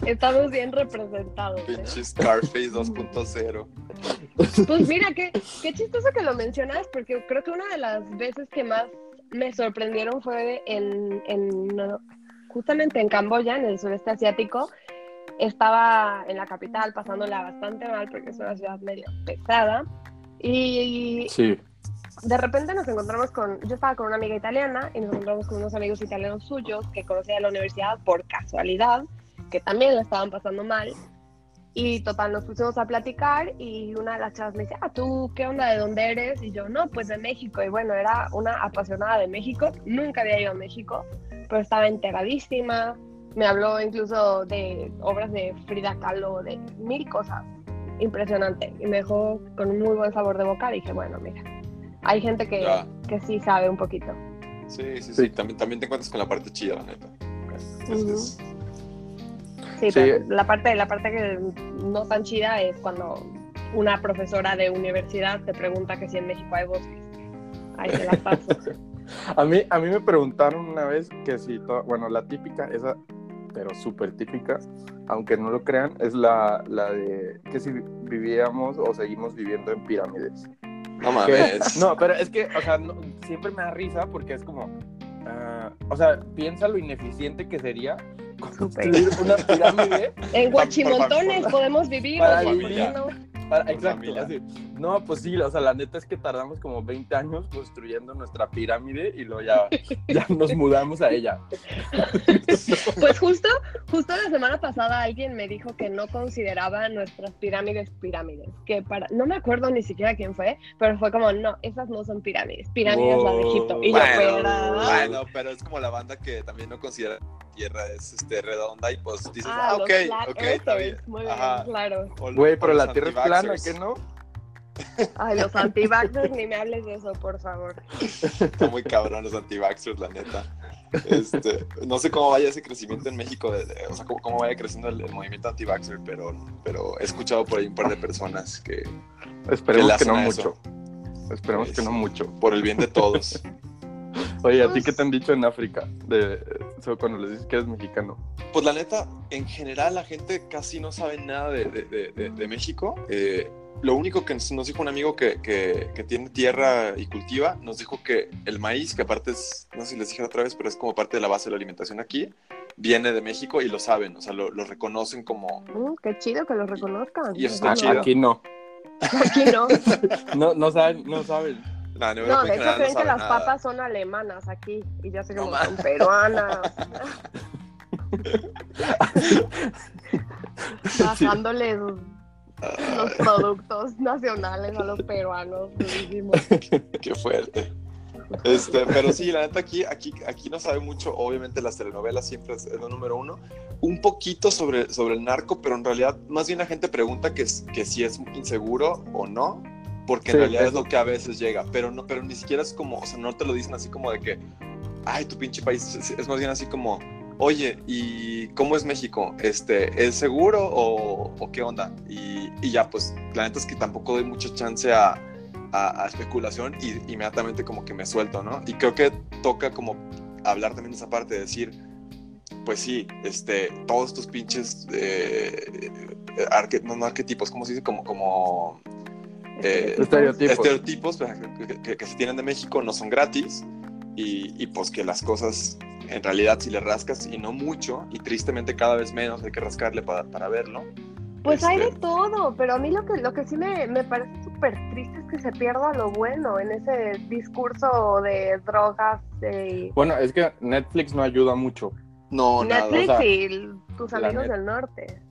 Estamos 0.06 0.52
bien 0.52 0.72
representados. 0.72 1.62
¿eh? 1.62 1.78
Pinche 1.78 2.04
Scarface 2.04 2.72
2.0. 2.72 3.68
Pues 4.68 4.88
mira, 4.88 5.08
qué, 5.16 5.32
qué 5.62 5.74
chistoso 5.74 6.10
que 6.16 6.22
lo 6.24 6.36
mencionas, 6.36 6.88
porque 6.94 7.26
creo 7.28 7.44
que 7.44 7.52
una 7.52 7.68
de 7.70 7.78
las 7.78 8.18
veces 8.18 8.48
que 8.50 8.64
más 8.64 8.86
me 9.32 9.52
sorprendieron 9.54 10.22
fue 10.22 10.62
en, 10.68 11.24
en 11.28 11.68
justamente 12.50 13.00
en 13.00 13.10
Camboya, 13.10 13.58
en 13.58 13.66
el 13.66 13.80
sureste 13.80 14.12
asiático. 14.12 14.70
Estaba 15.40 16.26
en 16.28 16.38
la 16.38 16.46
capital 16.46 16.94
pasándola 16.94 17.44
bastante 17.44 17.88
mal 17.88 18.08
porque 18.10 18.30
es 18.30 18.40
una 18.40 18.56
ciudad 18.56 18.80
medio 18.80 19.06
pesada. 19.26 19.84
Y 20.40 21.28
Sí. 21.30 21.60
De 22.24 22.38
repente 22.38 22.74
nos 22.74 22.88
encontramos 22.88 23.32
con, 23.32 23.60
yo 23.62 23.76
estaba 23.76 23.96
con 23.96 24.08
una 24.08 24.16
amiga 24.16 24.36
italiana 24.36 24.92
y 24.94 25.02
nos 25.02 25.10
encontramos 25.12 25.48
con 25.48 25.58
unos 25.58 25.76
amigos 25.76 26.02
italianos 26.02 26.44
suyos 26.44 26.88
que 26.94 27.04
conocía 27.04 27.36
de 27.36 27.42
la 27.42 27.50
universidad 27.50 28.00
por 28.04 28.26
casualidad, 28.28 29.04
que 29.52 29.60
también 29.60 29.96
la 29.96 30.02
estaban 30.02 30.30
pasando 30.30 30.64
mal. 30.64 30.94
Y 31.74 32.00
total, 32.00 32.32
nos 32.32 32.44
pusimos 32.44 32.76
a 32.80 32.86
platicar 32.86 33.54
y 33.60 33.94
una 33.94 34.14
de 34.14 34.20
las 34.20 34.34
chavas 34.34 34.56
me 34.56 34.64
dice, 34.64 34.76
ah, 34.82 34.90
¿tú 34.90 35.32
qué 35.36 35.46
onda? 35.46 35.70
¿De 35.70 35.78
dónde 35.78 36.12
eres? 36.12 36.42
Y 36.42 36.52
yo, 36.52 36.68
no, 36.68 36.88
pues 36.88 37.08
de 37.08 37.20
México. 37.20 37.62
Y 37.62 37.70
bueno, 37.70 37.94
era 37.94 38.30
una 38.32 38.64
apasionada 38.64 39.20
de 39.20 39.28
México, 39.28 39.72
nunca 39.86 40.22
había 40.22 40.42
ido 40.42 40.52
a 40.52 40.56
México, 40.56 41.06
pero 41.30 41.62
estaba 41.62 41.88
enteradísima. 41.88 42.98
Me 43.36 43.46
habló 43.46 43.80
incluso 43.80 44.44
de 44.46 44.92
obras 45.02 45.32
de 45.32 45.54
Frida 45.68 45.96
Kahlo, 46.00 46.42
de 46.42 46.58
mil 46.80 47.08
cosas. 47.10 47.44
Impresionante. 48.00 48.74
Y 48.80 48.88
me 48.88 48.98
dejó 48.98 49.40
con 49.56 49.70
un 49.70 49.80
muy 49.80 49.96
buen 49.96 50.12
sabor 50.14 50.40
de 50.40 50.46
boca. 50.46 50.72
Y 50.72 50.82
dije, 50.82 50.94
bueno, 50.94 51.20
mira, 51.20 51.44
hay 52.08 52.22
gente 52.22 52.48
que, 52.48 52.62
Ya. 52.62 52.88
que 53.08 53.20
sí 53.22 53.40
sabe 53.40 53.70
un 53.70 53.78
poquito. 53.78 54.08
Sí, 54.68 54.84
sí, 54.98 55.14
sí. 55.14 55.14
Sí. 55.14 55.30
También, 55.30 55.58
también 55.58 55.80
te 55.80 55.86
encuentras 55.86 56.10
con 56.10 56.20
la 56.20 56.28
parte 56.28 56.50
chida, 56.52 56.76
la 56.76 56.84
neta. 56.84 57.08
Es- 57.56 57.90
Ujú. 58.02 58.14
es- 58.14 58.38
Sí, 59.80 59.92
Sí. 59.92 60.00
pero 60.00 60.26
la 60.30 60.48
parte, 60.48 60.74
la 60.76 60.88
parte 60.88 61.12
que 61.12 61.40
no 61.86 62.04
tan 62.08 62.24
chida 62.24 62.60
es 62.62 62.80
cuando 62.82 63.24
una 63.76 64.02
profesora 64.02 64.56
de 64.56 64.72
universidad 64.72 65.42
te 65.42 65.54
pregunta 65.54 65.98
que 66.00 66.10
si 66.10 66.18
en 66.18 66.26
México 66.28 66.48
hay 66.56 66.66
bosques. 66.66 66.98
Ahí 67.78 67.92
te 67.92 68.06
la 68.06 68.14
paso. 68.14 68.48
A 69.38 69.46
mí, 69.46 69.62
a 69.70 69.80
mí 69.80 69.88
me 69.90 70.02
preguntaron 70.02 70.68
una 70.68 70.84
vez 70.84 71.08
que 71.24 71.38
si, 71.38 71.60
to- 71.60 71.82
bueno, 71.84 72.10
la 72.10 72.28
típica, 72.28 72.66
esa, 72.66 72.98
pero 73.54 73.70
súper 73.74 74.12
típica, 74.18 74.60
aunque 75.08 75.38
no 75.38 75.50
lo 75.50 75.64
crean, 75.64 75.92
es 76.00 76.14
la, 76.14 76.62
la 76.68 76.92
de 76.92 77.40
que 77.50 77.60
si 77.62 77.72
vivíamos 78.04 78.78
o 78.78 78.94
seguimos 78.94 79.34
viviendo 79.36 79.72
en 79.72 79.86
pirámides. 79.86 80.50
No 80.98 81.26
Que- 81.26 81.32
mames. 81.32 81.78
no, 81.80 81.96
pero 81.96 82.14
es 82.14 82.30
que, 82.30 82.46
o 82.58 82.62
sea, 82.62 82.78
no- 82.78 82.96
siempre 83.26 83.52
me 83.52 83.64
da 83.64 83.72
risa 83.72 84.06
porque 84.08 84.34
es 84.34 84.44
como, 84.44 84.70
ah, 85.26 85.72
o 85.90 85.96
sea, 85.96 86.20
piensa 86.36 86.68
lo 86.68 86.78
ineficiente 86.78 87.48
que 87.48 87.60
sería 87.60 87.98
construir 88.58 89.10
una 89.22 89.36
pirámide 89.36 90.14
En 90.34 90.52
Guachimontones 90.52 91.46
podemos 91.48 91.90
vivir. 91.90 92.20
para 92.20 92.42
vivir. 92.44 92.94
Por 93.50 93.70
exacto, 93.70 94.20
así. 94.20 94.42
No, 94.74 95.04
pues 95.04 95.22
sí, 95.22 95.36
o 95.38 95.50
sea, 95.50 95.62
la 95.62 95.74
neta 95.74 95.98
es 95.98 96.06
que 96.06 96.18
tardamos 96.18 96.60
como 96.60 96.84
20 96.84 97.16
años 97.16 97.48
construyendo 97.54 98.14
nuestra 98.14 98.50
pirámide 98.50 99.14
y 99.16 99.24
luego 99.24 99.42
ya, 99.42 99.68
ya 100.08 100.26
nos 100.30 100.54
mudamos 100.56 101.02
a 101.02 101.10
ella. 101.12 101.40
Pues 103.00 103.20
justo, 103.20 103.50
justo 103.92 104.16
la 104.16 104.30
semana 104.30 104.60
pasada 104.60 105.04
alguien 105.04 105.36
me 105.36 105.48
dijo 105.48 105.76
que 105.78 105.90
no 105.90 106.08
consideraba 106.08 106.90
nuestras 106.90 107.32
pirámides 107.36 107.90
pirámides. 108.02 108.50
Que 108.66 108.82
para, 108.82 109.08
no 109.12 109.26
me 109.26 109.36
acuerdo 109.36 109.70
ni 109.70 109.84
siquiera 109.84 110.16
quién 110.16 110.36
fue, 110.36 110.58
pero 110.80 110.98
fue 110.98 111.12
como, 111.12 111.32
no, 111.32 111.58
esas 111.62 111.90
no 111.90 112.04
son 112.04 112.22
pirámides. 112.22 112.70
Pirámides 112.72 113.24
la 113.24 113.32
de 113.32 113.42
Egipto. 113.42 113.80
Y 113.84 113.92
yo, 113.94 113.98
Bueno, 114.00 114.16
pero- 114.18 114.74
bueno, 114.84 115.22
pero 115.34 115.50
es 115.52 115.64
como 115.64 115.80
la 115.80 115.90
banda 115.90 116.18
que 116.18 116.44
también 116.44 116.70
no 116.70 116.80
considera 116.80 117.18
Tierra 117.58 117.88
es 117.88 118.14
este, 118.14 118.42
redonda 118.42 118.92
y 118.92 118.98
pues 118.98 119.24
dices, 119.34 119.52
ah, 119.54 119.72
Ah, 119.72 119.76
ok, 120.30 120.40
está 120.42 120.76
bien. 120.76 120.98
Muy 121.08 121.22
bien, 121.24 121.34
Ajá. 121.34 121.64
claro. 121.66 122.08
Güey, 122.36 122.58
pero 122.58 122.74
la 122.74 122.94
tierra 122.94 123.10
es 123.10 123.16
plana. 123.16 123.54
¿qué 123.64 123.74
no? 123.74 123.96
Ay, 125.16 125.40
los 125.40 125.56
anti 125.56 125.90
ni 126.36 126.46
me 126.46 126.56
hables 126.56 126.86
de 126.86 126.94
eso, 126.94 127.12
por 127.14 127.40
favor. 127.40 127.76
Está 128.00 128.68
muy 128.68 128.84
cabrón 128.84 129.24
los 129.24 129.34
anti-vaxxers, 129.34 130.00
la 130.00 130.08
neta. 130.10 130.44
Este, 131.06 131.66
no 131.86 131.98
sé 131.98 132.12
cómo 132.12 132.30
vaya 132.30 132.48
ese 132.50 132.62
crecimiento 132.62 133.10
en 133.10 133.16
México, 133.16 133.52
de- 133.52 133.66
de- 133.66 133.88
o 133.90 133.94
sea, 133.96 134.06
cómo, 134.06 134.20
cómo 134.22 134.38
vaya 134.38 134.56
creciendo 134.56 134.88
el, 134.90 135.02
el 135.02 135.12
movimiento 135.12 135.50
anti-vaxxer, 135.50 136.00
pero, 136.06 136.32
pero 136.64 136.98
he 137.00 137.04
escuchado 137.06 137.44
por 137.44 137.60
ahí 137.60 137.68
un 137.68 137.76
par 137.76 137.90
de 137.90 137.98
personas 137.98 138.60
que, 138.62 138.84
Esperemos 139.52 139.98
que 139.98 140.06
no 140.06 140.16
mucho. 140.16 140.54
Esperemos 141.32 141.70
que 141.72 141.82
no 141.82 141.92
mucho. 141.92 142.28
por 142.36 142.54
el 142.54 142.62
bien 142.62 142.78
de 142.78 142.88
todos, 142.88 143.42
Oye, 144.44 144.62
¿a 144.62 144.68
ti 144.68 144.74
Pues- 144.74 144.86
qué 144.86 144.94
te 144.94 145.02
han 145.02 145.12
dicho 145.12 145.34
en 145.34 145.44
África? 145.44 145.88
De, 146.06 146.38
so, 146.82 146.98
cuando 146.98 147.18
les 147.20 147.32
dices 147.32 147.46
que 147.48 147.56
eres 147.58 147.68
mexicano. 147.68 148.18
Pues 148.54 148.64
la 148.66 148.74
neta, 148.74 149.08
en 149.30 149.46
general 149.48 149.96
la 149.96 150.04
gente 150.04 150.48
casi 150.50 150.80
no 150.80 150.92
sabe 150.92 151.18
nada 151.18 151.50
de, 151.52 151.66
de- 151.66 151.84
de- 151.84 152.12
de- 152.12 152.30
de 152.30 152.48
México. 152.48 152.96
Eh, 153.10 153.50
lo 153.84 153.94
único 153.96 154.26
que 154.26 154.34
nos 154.34 154.52
nos 154.52 154.66
dijo 154.68 154.82
un 154.82 154.88
amigo 154.88 155.16
que, 155.16 155.40
que- 155.42 155.92
que 155.94 156.04
tiene 156.04 156.30
tierra 156.30 156.94
y 156.98 157.06
cultiva, 157.08 157.58
nos 157.62 157.78
dijo 157.78 158.02
que 158.04 158.30
el 158.46 158.58
maíz, 158.60 158.96
que 158.96 159.04
aparte 159.04 159.32
es, 159.32 159.68
no 159.76 159.82
sé 159.82 159.92
si 159.92 159.96
les 159.98 160.10
dije 160.10 160.24
otra 160.24 160.44
vez, 160.44 160.56
pero 160.56 160.68
es 160.70 160.76
como 160.76 160.96
parte 160.96 161.18
de 161.18 161.22
la 161.22 161.28
base 161.28 161.46
de 161.46 161.52
la 161.52 161.58
alimentación 161.58 162.00
aquí, 162.00 162.34
viene 162.76 163.12
de 163.12 163.22
México 163.22 163.62
y 163.62 163.68
lo 163.70 163.78
saben, 163.80 164.16
o 164.18 164.22
sea, 164.22 164.34
lo, 164.34 164.50
lo 164.50 164.64
reconocen 164.66 165.24
como... 165.24 165.62
Mm, 165.62 165.96
qué 166.02 166.18
chido 166.18 166.46
que 166.46 166.56
lo 166.56 166.66
reconozcan. 166.66 167.36
Y 167.36 167.46
eso 167.46 167.56
está 167.56 167.72
Ah, 167.72 167.76
chido. 167.76 168.00
Aquí 168.00 168.16
no. 168.16 168.42
Aquí 169.02 169.44
no. 169.52 169.68
No, 170.36 170.54
no 170.56 170.72
saben, 170.72 171.04
no 171.06 171.24
saben. 171.24 171.62
En 172.00 172.28
No, 172.28 172.34
Europa 172.44 172.44
de 172.44 172.56
hecho 172.56 172.64
creen 172.76 172.88
que 172.88 172.94
saben 172.94 173.08
las 173.08 173.18
nada. 173.18 173.40
papas 173.40 173.62
son 173.62 173.80
alemanas 173.80 174.48
aquí. 174.48 174.84
Y 175.04 175.12
ya 175.12 175.24
sé 175.24 175.34
que 175.34 175.40
No 175.40 175.52
no, 175.52 175.58
son 175.66 175.76
peruanas. 175.78 176.60
Bajándoles 181.00 181.78
los 181.80 183.12
productos 183.18 183.98
nacionales 184.00 184.78
a 184.78 184.84
los 184.84 185.02
peruanos. 185.04 185.70
Qué 187.02 187.16
fuerte. 187.16 187.74
Este, 188.44 188.86
pero 188.86 189.14
sí, 189.14 189.32
la 189.32 189.42
neta 189.42 189.60
aquí, 189.60 189.86
aquí, 189.86 190.12
aquí 190.26 190.50
no 190.50 190.60
sabe 190.60 190.80
mucho. 190.80 191.16
Obviamente 191.16 191.62
las 191.62 191.78
telenovelas 191.78 192.28
siempre 192.28 192.56
es, 192.56 192.66
es 192.66 192.80
lo 192.80 192.90
número 192.90 193.16
uno. 193.16 193.40
Un 193.80 194.02
poquito 194.02 194.52
sobre, 194.52 194.92
sobre 194.92 195.14
el 195.16 195.24
narco, 195.24 195.62
pero 195.62 195.76
en 195.76 195.86
realidad 195.86 196.18
más 196.28 196.48
bien 196.48 196.60
la 196.60 196.66
gente 196.66 196.90
pregunta 196.90 197.34
que, 197.34 197.46
que 197.74 197.86
si 197.86 198.04
es 198.04 198.20
inseguro 198.34 199.06
o 199.14 199.28
no, 199.28 199.64
porque 200.08 200.32
en 200.32 200.38
Sí, 200.38 200.40
realidad 200.40 200.68
es 200.68 200.74
lo 200.74 200.86
que 200.86 200.98
a 200.98 201.04
veces 201.06 201.40
llega. 201.40 201.66
Pero 201.72 201.92
no, 201.92 202.08
pero 202.08 202.24
ni 202.24 202.36
siquiera 202.36 202.64
es 202.64 202.74
como, 202.74 203.00
o 203.00 203.08
sea, 203.08 203.20
no 203.20 203.36
te 203.38 203.46
lo 203.46 203.54
dicen 203.54 203.76
así 203.76 203.90
como 203.90 204.12
de 204.12 204.22
que, 204.22 204.40
ay, 205.06 205.26
tu 205.26 205.38
pinche 205.38 205.62
país. 205.64 205.96
Es, 205.96 206.12
es 206.12 206.28
más 206.30 206.40
bien 206.40 206.52
así 206.52 206.68
como, 206.68 207.00
oye, 207.38 207.84
¿y 207.88 208.50
cómo 208.50 208.76
es 208.78 208.86
México? 208.86 209.36
Este, 209.40 210.06
¿Es 210.08 210.16
seguro 210.16 210.66
o, 210.68 211.36
o 211.40 211.52
qué 211.52 211.64
onda? 211.64 211.96
Y, 212.10 212.54
y 212.62 212.72
ya, 212.72 212.90
pues 212.90 213.16
la 213.36 213.44
neta 213.44 213.60
es 213.60 213.68
que 213.68 213.76
tampoco 213.76 214.14
doy 214.14 214.26
mucha 214.26 214.54
chance 214.56 214.94
a 214.94 215.22
a, 215.74 216.04
a 216.04 216.08
especulación 216.08 216.76
y 216.82 216.92
inmediatamente 217.12 217.66
como 217.66 217.86
que 217.86 217.94
me 217.94 218.06
suelto, 218.06 218.44
¿no? 218.44 218.62
Y 218.66 218.76
creo 218.76 218.96
que 218.96 219.12
toca 219.44 219.74
como 219.74 219.98
hablar 220.46 220.74
también 220.76 220.92
de 220.92 220.98
esa 220.98 221.10
parte, 221.10 221.36
de 221.36 221.42
decir, 221.42 221.78
pues 222.66 222.80
sí, 222.80 223.08
este, 223.24 223.70
todos 223.88 224.10
estos 224.12 224.28
pinches, 224.28 224.88
eh, 224.94 225.92
eh, 226.38 226.46
arque- 226.52 226.82
no, 226.84 226.96
no 226.96 227.06
arquetipos, 227.06 227.52
¿cómo 227.52 227.66
se 227.66 227.74
dice? 227.74 227.84
Como, 227.84 228.04
como 228.04 228.82
eh, 229.64 229.96
Estereotipos. 229.98 230.52
estereotipos 230.54 231.18
pues, 231.18 231.34
que, 231.68 231.82
que- 231.82 231.98
que 231.98 232.06
se 232.06 232.16
tienen 232.16 232.36
de 232.38 232.44
México 232.44 232.82
no 232.82 232.94
son 232.94 233.10
gratis 233.10 233.66
y, 234.16 234.54
y, 234.62 234.68
pues 234.68 234.90
que 234.92 235.04
las 235.04 235.22
cosas 235.22 235.78
en 236.10 236.24
realidad 236.24 236.60
si 236.60 236.70
le 236.70 236.80
rascas 236.80 237.28
y 237.28 237.38
no 237.38 237.52
mucho 237.52 238.06
y 238.12 238.20
tristemente 238.20 238.76
cada 238.76 238.96
vez 238.96 239.14
menos 239.14 239.44
hay 239.44 239.52
que 239.52 239.60
rascarle 239.60 240.02
para, 240.02 240.24
para 240.24 240.48
verlo. 240.50 240.84
Pues 241.44 241.64
hay 241.64 241.78
de 241.78 241.86
Este, 241.90 242.00
todo, 242.02 242.56
pero 242.58 242.74
a 242.76 242.80
mí 242.80 242.92
lo 242.92 243.06
que, 243.06 243.18
lo 243.22 243.32
que 243.34 243.46
sí 243.46 243.56
me, 243.56 243.88
me 243.88 244.04
parece 244.04 244.32
súper 244.44 244.74
triste 244.92 245.18
es 245.20 245.26
que 245.32 245.40
se 245.40 245.52
pierda 245.54 245.94
lo 245.94 246.12
bueno 246.12 246.60
en 246.60 246.72
ese 246.72 247.20
discurso 247.30 248.22
de 248.22 248.58
drogas 248.66 249.22
y 249.54 249.90
Bueno, 249.92 250.18
es 250.18 250.34
que 250.34 250.52
Netflix 250.60 251.14
no 251.14 251.22
ayuda 251.24 251.56
mucho. 251.56 251.92
No, 252.32 252.64
nada. 252.66 252.90
Netflix 252.92 253.10
o 253.10 253.18
sea, 253.18 253.26
y 253.26 253.70
tus 253.98 254.14
amigos 254.14 254.44
net- 254.46 254.52
del 254.52 254.66
norte. 254.66 255.22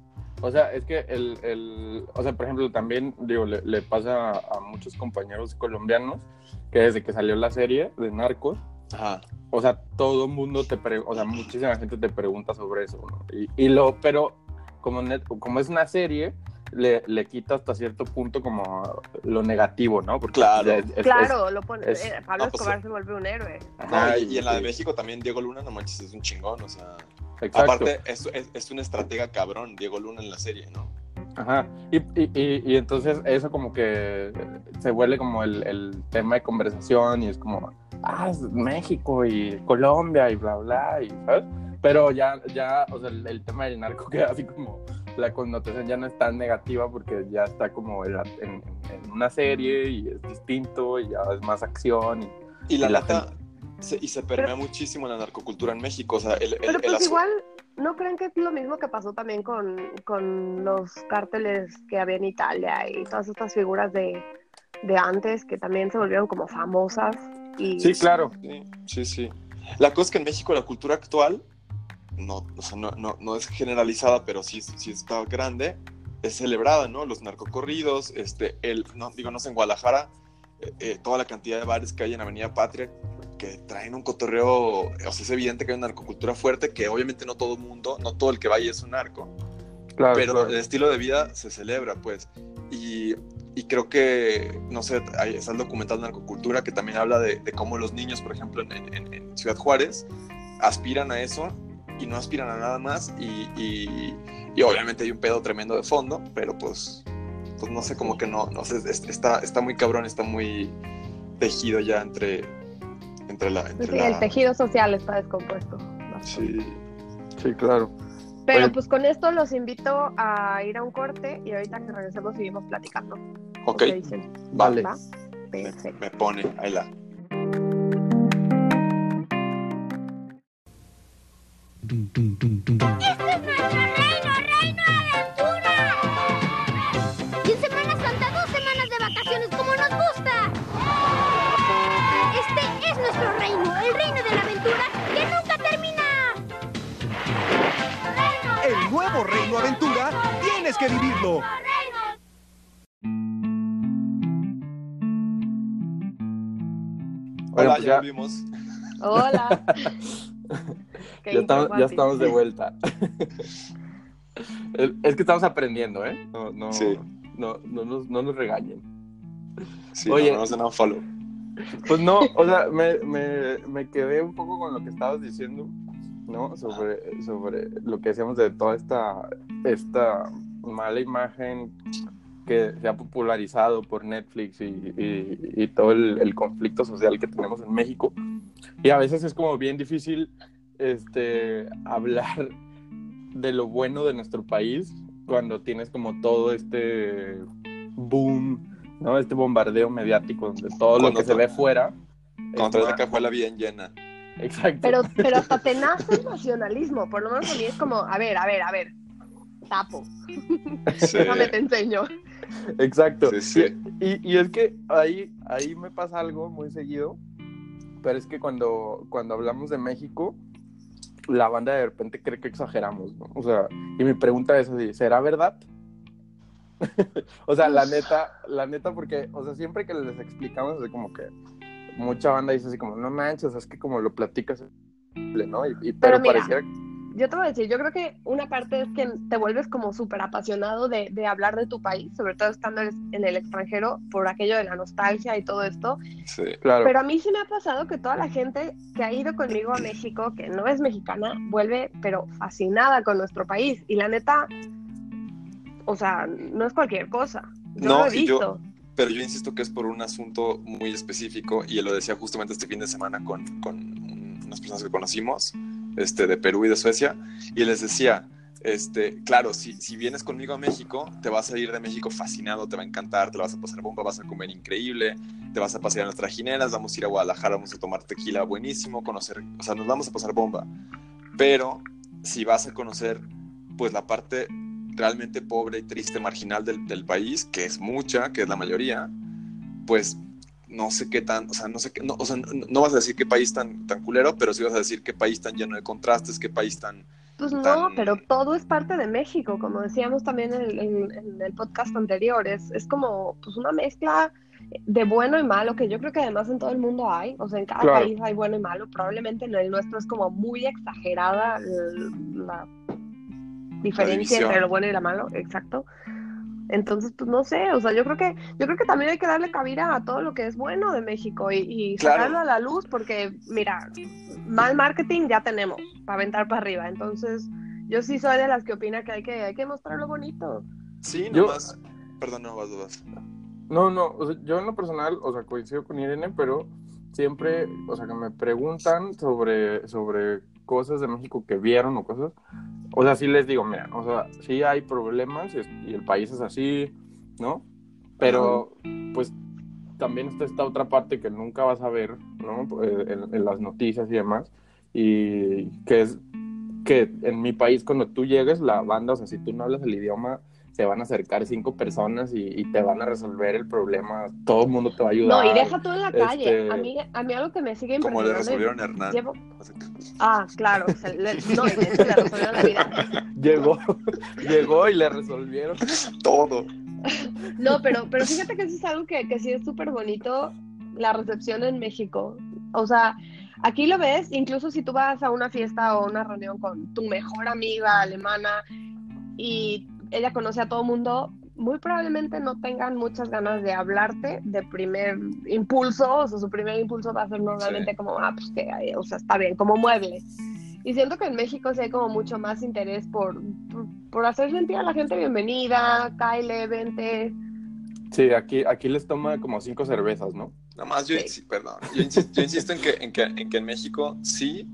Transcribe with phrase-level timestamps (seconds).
[0.43, 4.33] O sea, es que el, el o sea, por ejemplo, también, digo, le, le pasa
[4.33, 6.21] a muchos compañeros colombianos
[6.71, 8.59] que desde que salió la serie de Narcos,
[8.93, 9.23] Ajá.
[9.50, 13.02] o sea, todo el mundo te pre- o sea, muchísima gente te pregunta sobre eso,
[13.11, 13.25] ¿no?
[13.37, 14.35] Y, y lo, pero
[14.83, 16.35] como, net- como es una serie,
[16.73, 20.21] le, le quita hasta cierto punto como lo negativo, ¿no?
[20.21, 20.71] Porque Claro.
[20.73, 23.57] es- es- claro, lo pone, es- eh, Pablo no, pues, Escobar se vuelve un héroe.
[23.57, 26.21] es- ajá, y, y en la de México también Diego Luna, no manches, es un
[26.21, 26.97] chingón, o sea.
[27.43, 27.73] Exacto.
[27.73, 30.88] Aparte, es, es, es un estratega cabrón, Diego Luna en la serie, ¿no?
[31.37, 31.66] Ajá.
[31.90, 34.33] Y, y, y, y entonces eso como que
[34.81, 37.71] se vuelve como el, el tema de conversación y es como,
[38.02, 41.45] ah, es México y Colombia y bla, bla, y, ¿sabes?
[41.83, 44.81] Pero ya, ya, o sea, el, el tema del narco queda así como,
[45.19, 49.28] la connotación ya no es tan negativa porque ya está como en, en- en una
[49.31, 52.23] serie y es distinto y ya es más acción
[52.69, 53.26] y Y la la neta,
[53.80, 57.04] se- y se permea muchísimo la narcocultura en México, o sea, el, el, Pero pues
[57.06, 57.28] igual,
[57.76, 62.16] ¿no creen que es lo mismo que pasó también con, con los cárteles que había
[62.16, 64.23] en Italia y todas estas figuras de,
[64.83, 67.16] de antes que también se volvieron como famosas.
[67.59, 67.80] Y...
[67.80, 68.30] Sí, claro.
[68.42, 69.30] Sí, sí, sí.
[69.78, 71.42] La cosa es que en México la cultura actual,
[72.16, 75.76] no, o sea, no, no, no es generalizada, pero sí, sí está grande,
[76.23, 77.04] es celebrada, ¿no?
[77.04, 80.09] Los narcocorridos, este, el, no, digo, no sé, en Guadalajara,
[80.60, 82.90] eh, eh, toda la cantidad de bares que hay en Avenida Patria
[83.38, 84.48] que traen un cotorreo,
[84.88, 87.98] o sea, es evidente que hay una narcocultura fuerte, que obviamente no todo el mundo,
[88.00, 89.28] no todo el que vaya es un narco,
[89.94, 90.48] Claro, pero claro.
[90.48, 92.28] el estilo de vida se celebra, pues.
[92.70, 93.14] Y,
[93.54, 97.52] y creo que, no sé, hay, está el documental Narcocultura que también habla de, de
[97.52, 100.06] cómo los niños, por ejemplo, en, en- en Ciudad Juárez,
[100.60, 101.48] aspiran a eso
[102.00, 103.14] y no aspiran a nada más.
[103.18, 104.14] Y, y-
[104.54, 107.04] y obviamente hay un pedo tremendo de fondo, pero pues,
[107.58, 110.70] pues no sé, como que no, no sé, es- está, está muy cabrón, está muy
[111.38, 112.44] tejido ya entre,
[113.28, 113.68] entre la...
[113.70, 115.78] Entre Sí, la- el tejido social está descompuesto.
[116.22, 116.58] Sí.
[117.42, 117.90] Sí, claro.
[118.46, 118.70] Pero Oye.
[118.70, 122.64] pues con esto los invito a ir a un corte y ahorita que regresemos seguimos
[122.68, 123.16] platicando.
[123.66, 123.82] Ok,
[124.52, 124.82] vale.
[124.82, 124.96] ¿Va?
[125.52, 125.98] Me, Perfecto.
[126.00, 126.86] me pone, ahí la.
[131.88, 132.86] Y
[150.78, 151.40] tienes que vivirlo.
[157.52, 158.45] Hola, pues ya, ya- volvimos.
[159.00, 159.62] Hola.
[161.25, 161.87] Ya estamos, ya
[162.25, 162.73] de vuelta.
[165.02, 166.25] es que estamos aprendiendo, ¿eh?
[166.33, 166.97] No, no, Sí.
[167.37, 168.80] no, no, nos, no nos regañen.
[169.90, 170.28] Sí, Oye.
[170.30, 171.02] no, no nos den un follow.
[171.88, 175.66] Pues no, o sea, me, me, me quedé un poco con lo que estabas diciendo,
[176.28, 176.56] ¿no?
[176.56, 179.28] Sobre, sobre lo que decíamos de toda esta,
[179.64, 180.30] esta
[180.66, 181.73] mala imagen
[182.46, 187.26] que se ha popularizado por Netflix y, y- y todo el, el conflicto social que
[187.26, 188.12] tenemos en México.
[188.82, 190.30] Y a veces es como bien difícil
[190.78, 192.49] este, hablar
[193.35, 194.94] de lo bueno de nuestro país
[195.26, 197.36] cuando tienes como todo este
[197.97, 199.19] boom, ¿no?
[199.19, 201.93] Este bombardeo mediático donde todo lo Cuando que se ve fuera.
[202.54, 203.91] Cuando es traes la cajuela bien llena.
[204.38, 204.80] Exacto.
[204.82, 207.08] Pero, pero hasta te nace el nacionalismo.
[207.10, 208.93] Por lo menos a mí es como, a ver, a ver, a ver.
[209.69, 210.05] Tapo.
[210.99, 211.19] Sí.
[211.19, 212.02] Déjame te enseño.
[212.79, 213.31] Exacto.
[213.31, 213.65] Sí, sí.
[214.00, 217.17] Y, y es que ahí, ahí me pasa algo muy seguido,
[218.02, 220.35] pero es que cuando, cuando hablamos de México,
[221.29, 223.26] la banda de repente cree que exageramos, ¿no?
[223.35, 223.67] O sea,
[223.99, 225.59] y mi pregunta es así, ¿será verdad?
[227.47, 231.13] o sea, la neta, la neta, porque, o sea, siempre que les explicamos, así como
[231.13, 231.29] que
[231.97, 234.69] mucha banda dice así como, no manches, es que como lo platicas, es
[235.15, 235.67] simple, ¿no?
[235.67, 236.61] Y, y- pero, Pero mira, pareciera
[237.17, 239.93] Yo te voy a decir, yo creo que una parte es que te vuelves como
[239.93, 242.91] súper apasionado de, de hablar de tu país, sobre todo estando en
[243.25, 245.99] el extranjero, por aquello de la nostalgia y todo esto.
[246.26, 246.43] Sí.
[246.61, 246.85] claro.
[246.85, 249.73] Pero a mí sí me ha pasado que toda la gente que ha ido conmigo
[249.75, 253.83] a México, que no es mexicana, vuelve pero fascinada con nuestro país.
[253.89, 254.47] Y la neta,
[255.85, 257.43] o sea, no es cualquier cosa.
[257.76, 258.59] Yo No, lo he yo-.
[258.95, 262.67] Pero yo insisto que es por un asunto muy específico y lo decía justamente este
[262.67, 265.52] fin de semana con, con un- unas personas que conocimos,
[265.97, 267.17] este, de Perú y de Suecia,
[267.54, 268.28] y les decía,
[268.61, 272.69] este, claro, si, si vienes conmigo a México, te vas a ir de México fascinado,
[272.69, 275.17] te va a encantar, te vas a pasar bomba, vas a comer increíble,
[275.54, 278.02] te vas a pasear en las trajineras, vamos a ir a Guadalajara, vamos a tomar
[278.02, 280.67] tequila buenísimo, conocer, o sea, nos vamos a pasar bomba.
[281.39, 281.82] Pero
[282.23, 283.21] si vas a conocer,
[283.76, 284.49] pues la parte
[284.97, 289.11] realmente pobre y triste, marginal del, del país, que es mucha, que es la mayoría,
[289.87, 290.17] pues
[290.69, 292.93] no sé qué tan, o sea, no sé qué, no, o sea, no, no vas
[292.93, 295.55] a decir qué país tan, tan culero, pero sí vas a decir qué país tan
[295.57, 297.05] lleno de contrastes, qué país tan...
[297.39, 301.13] Pues no, tan- pero todo es parte de México, como decíamos también en el, en-
[301.13, 304.33] en el podcast anterior, es, es como pues una mezcla
[304.87, 307.49] de bueno y malo, que yo creo que además en todo el mundo hay, o
[307.49, 308.00] sea, en cada Claro.
[308.07, 311.59] país hay bueno y malo, probablemente en el nuestro es como muy exagerada
[312.35, 312.67] la
[313.83, 315.85] diferencia entre lo bueno y lo malo, exacto.
[316.69, 319.26] Entonces, pues no sé, o sea, yo creo que, yo creo que también hay que
[319.26, 322.17] darle cabida a todo lo que es bueno de México y, y Claro.
[322.17, 323.91] sacarlo a la luz, porque, mira,
[324.47, 326.89] mal marketing ya tenemos, para aventar para arriba.
[326.89, 327.49] Entonces,
[327.89, 330.65] yo sí soy de las que opina que hay que, hay que mostrar lo bonito.
[331.00, 331.79] Sí, Yo- nomás...
[332.19, 333.05] Perdón, no, vas, vas.
[333.69, 336.67] No, no, o sea, yo en lo personal, o sea, coincido con Irene, pero
[337.13, 342.33] siempre, o sea, que me preguntan sobre, sobre cosas de México que vieron o cosas,
[342.95, 346.05] o sea, sí les digo, mira, o sea, sí hay problemas y, es- y el
[346.05, 346.93] país es así,
[347.41, 347.63] ¿no?
[348.19, 348.73] Pero,
[349.15, 349.33] pues,
[349.99, 352.83] también está esta otra parte que nunca vas a ver, ¿no?
[352.83, 354.50] Eh, En, en las noticias y demás,
[354.93, 356.19] y que es
[356.85, 359.83] que en mi país cuando tú llegues, la banda, o sea, si tú no hablas
[359.83, 360.41] el idioma,
[360.73, 364.65] se van a acercar cinco personas y, y te van a resolver el problema, todo
[364.65, 365.45] el mundo te va a ayudar.
[365.45, 366.45] No, y deja todo en la calle.
[366.45, 368.67] Este- A, mí, a mí algo que me sigue Como le impresionando.
[368.67, 369.13] resolvieron a Hernán.
[369.13, 369.33] llevo-
[370.19, 370.87] Ah, claro.
[370.89, 373.25] o sea, le- no, le resolvieron la vida.
[373.41, 373.79] Llegó,
[374.49, 375.76] llegó y le resolvieron.
[376.23, 376.65] Todo.
[377.59, 380.52] No, pero, pero fíjate que eso es algo que, que sí es súper bonito,
[380.97, 382.37] la recepción en México.
[382.73, 383.15] O sea,
[383.63, 387.02] aquí lo ves, incluso si tú vas a una fiesta o una reunión con tu
[387.02, 388.49] mejor amiga alemana
[389.37, 394.62] y ella conoce a todo mundo, muy probablemente no tengan muchas ganas de hablarte de
[394.64, 397.97] primer impulso, o sea, su primer impulso va a ser normalmente Sí.
[397.97, 400.23] como, ah, pues que, o sea, está bien, como mueble.
[400.84, 403.34] Y siento que en México sí hay como mucho más interés por,
[403.73, 407.34] por, por hacer sentir a la gente bienvenida, Kyle, vente.
[408.12, 410.52] Sí, aquí, aquí les toma como cinco cervezas, ¿no?
[410.76, 411.28] Nada más, yo, Sí.
[411.28, 411.75] sí, perdón.
[411.95, 414.69] Yo insisto, yo insisto en, que, en, que, en que en México sí,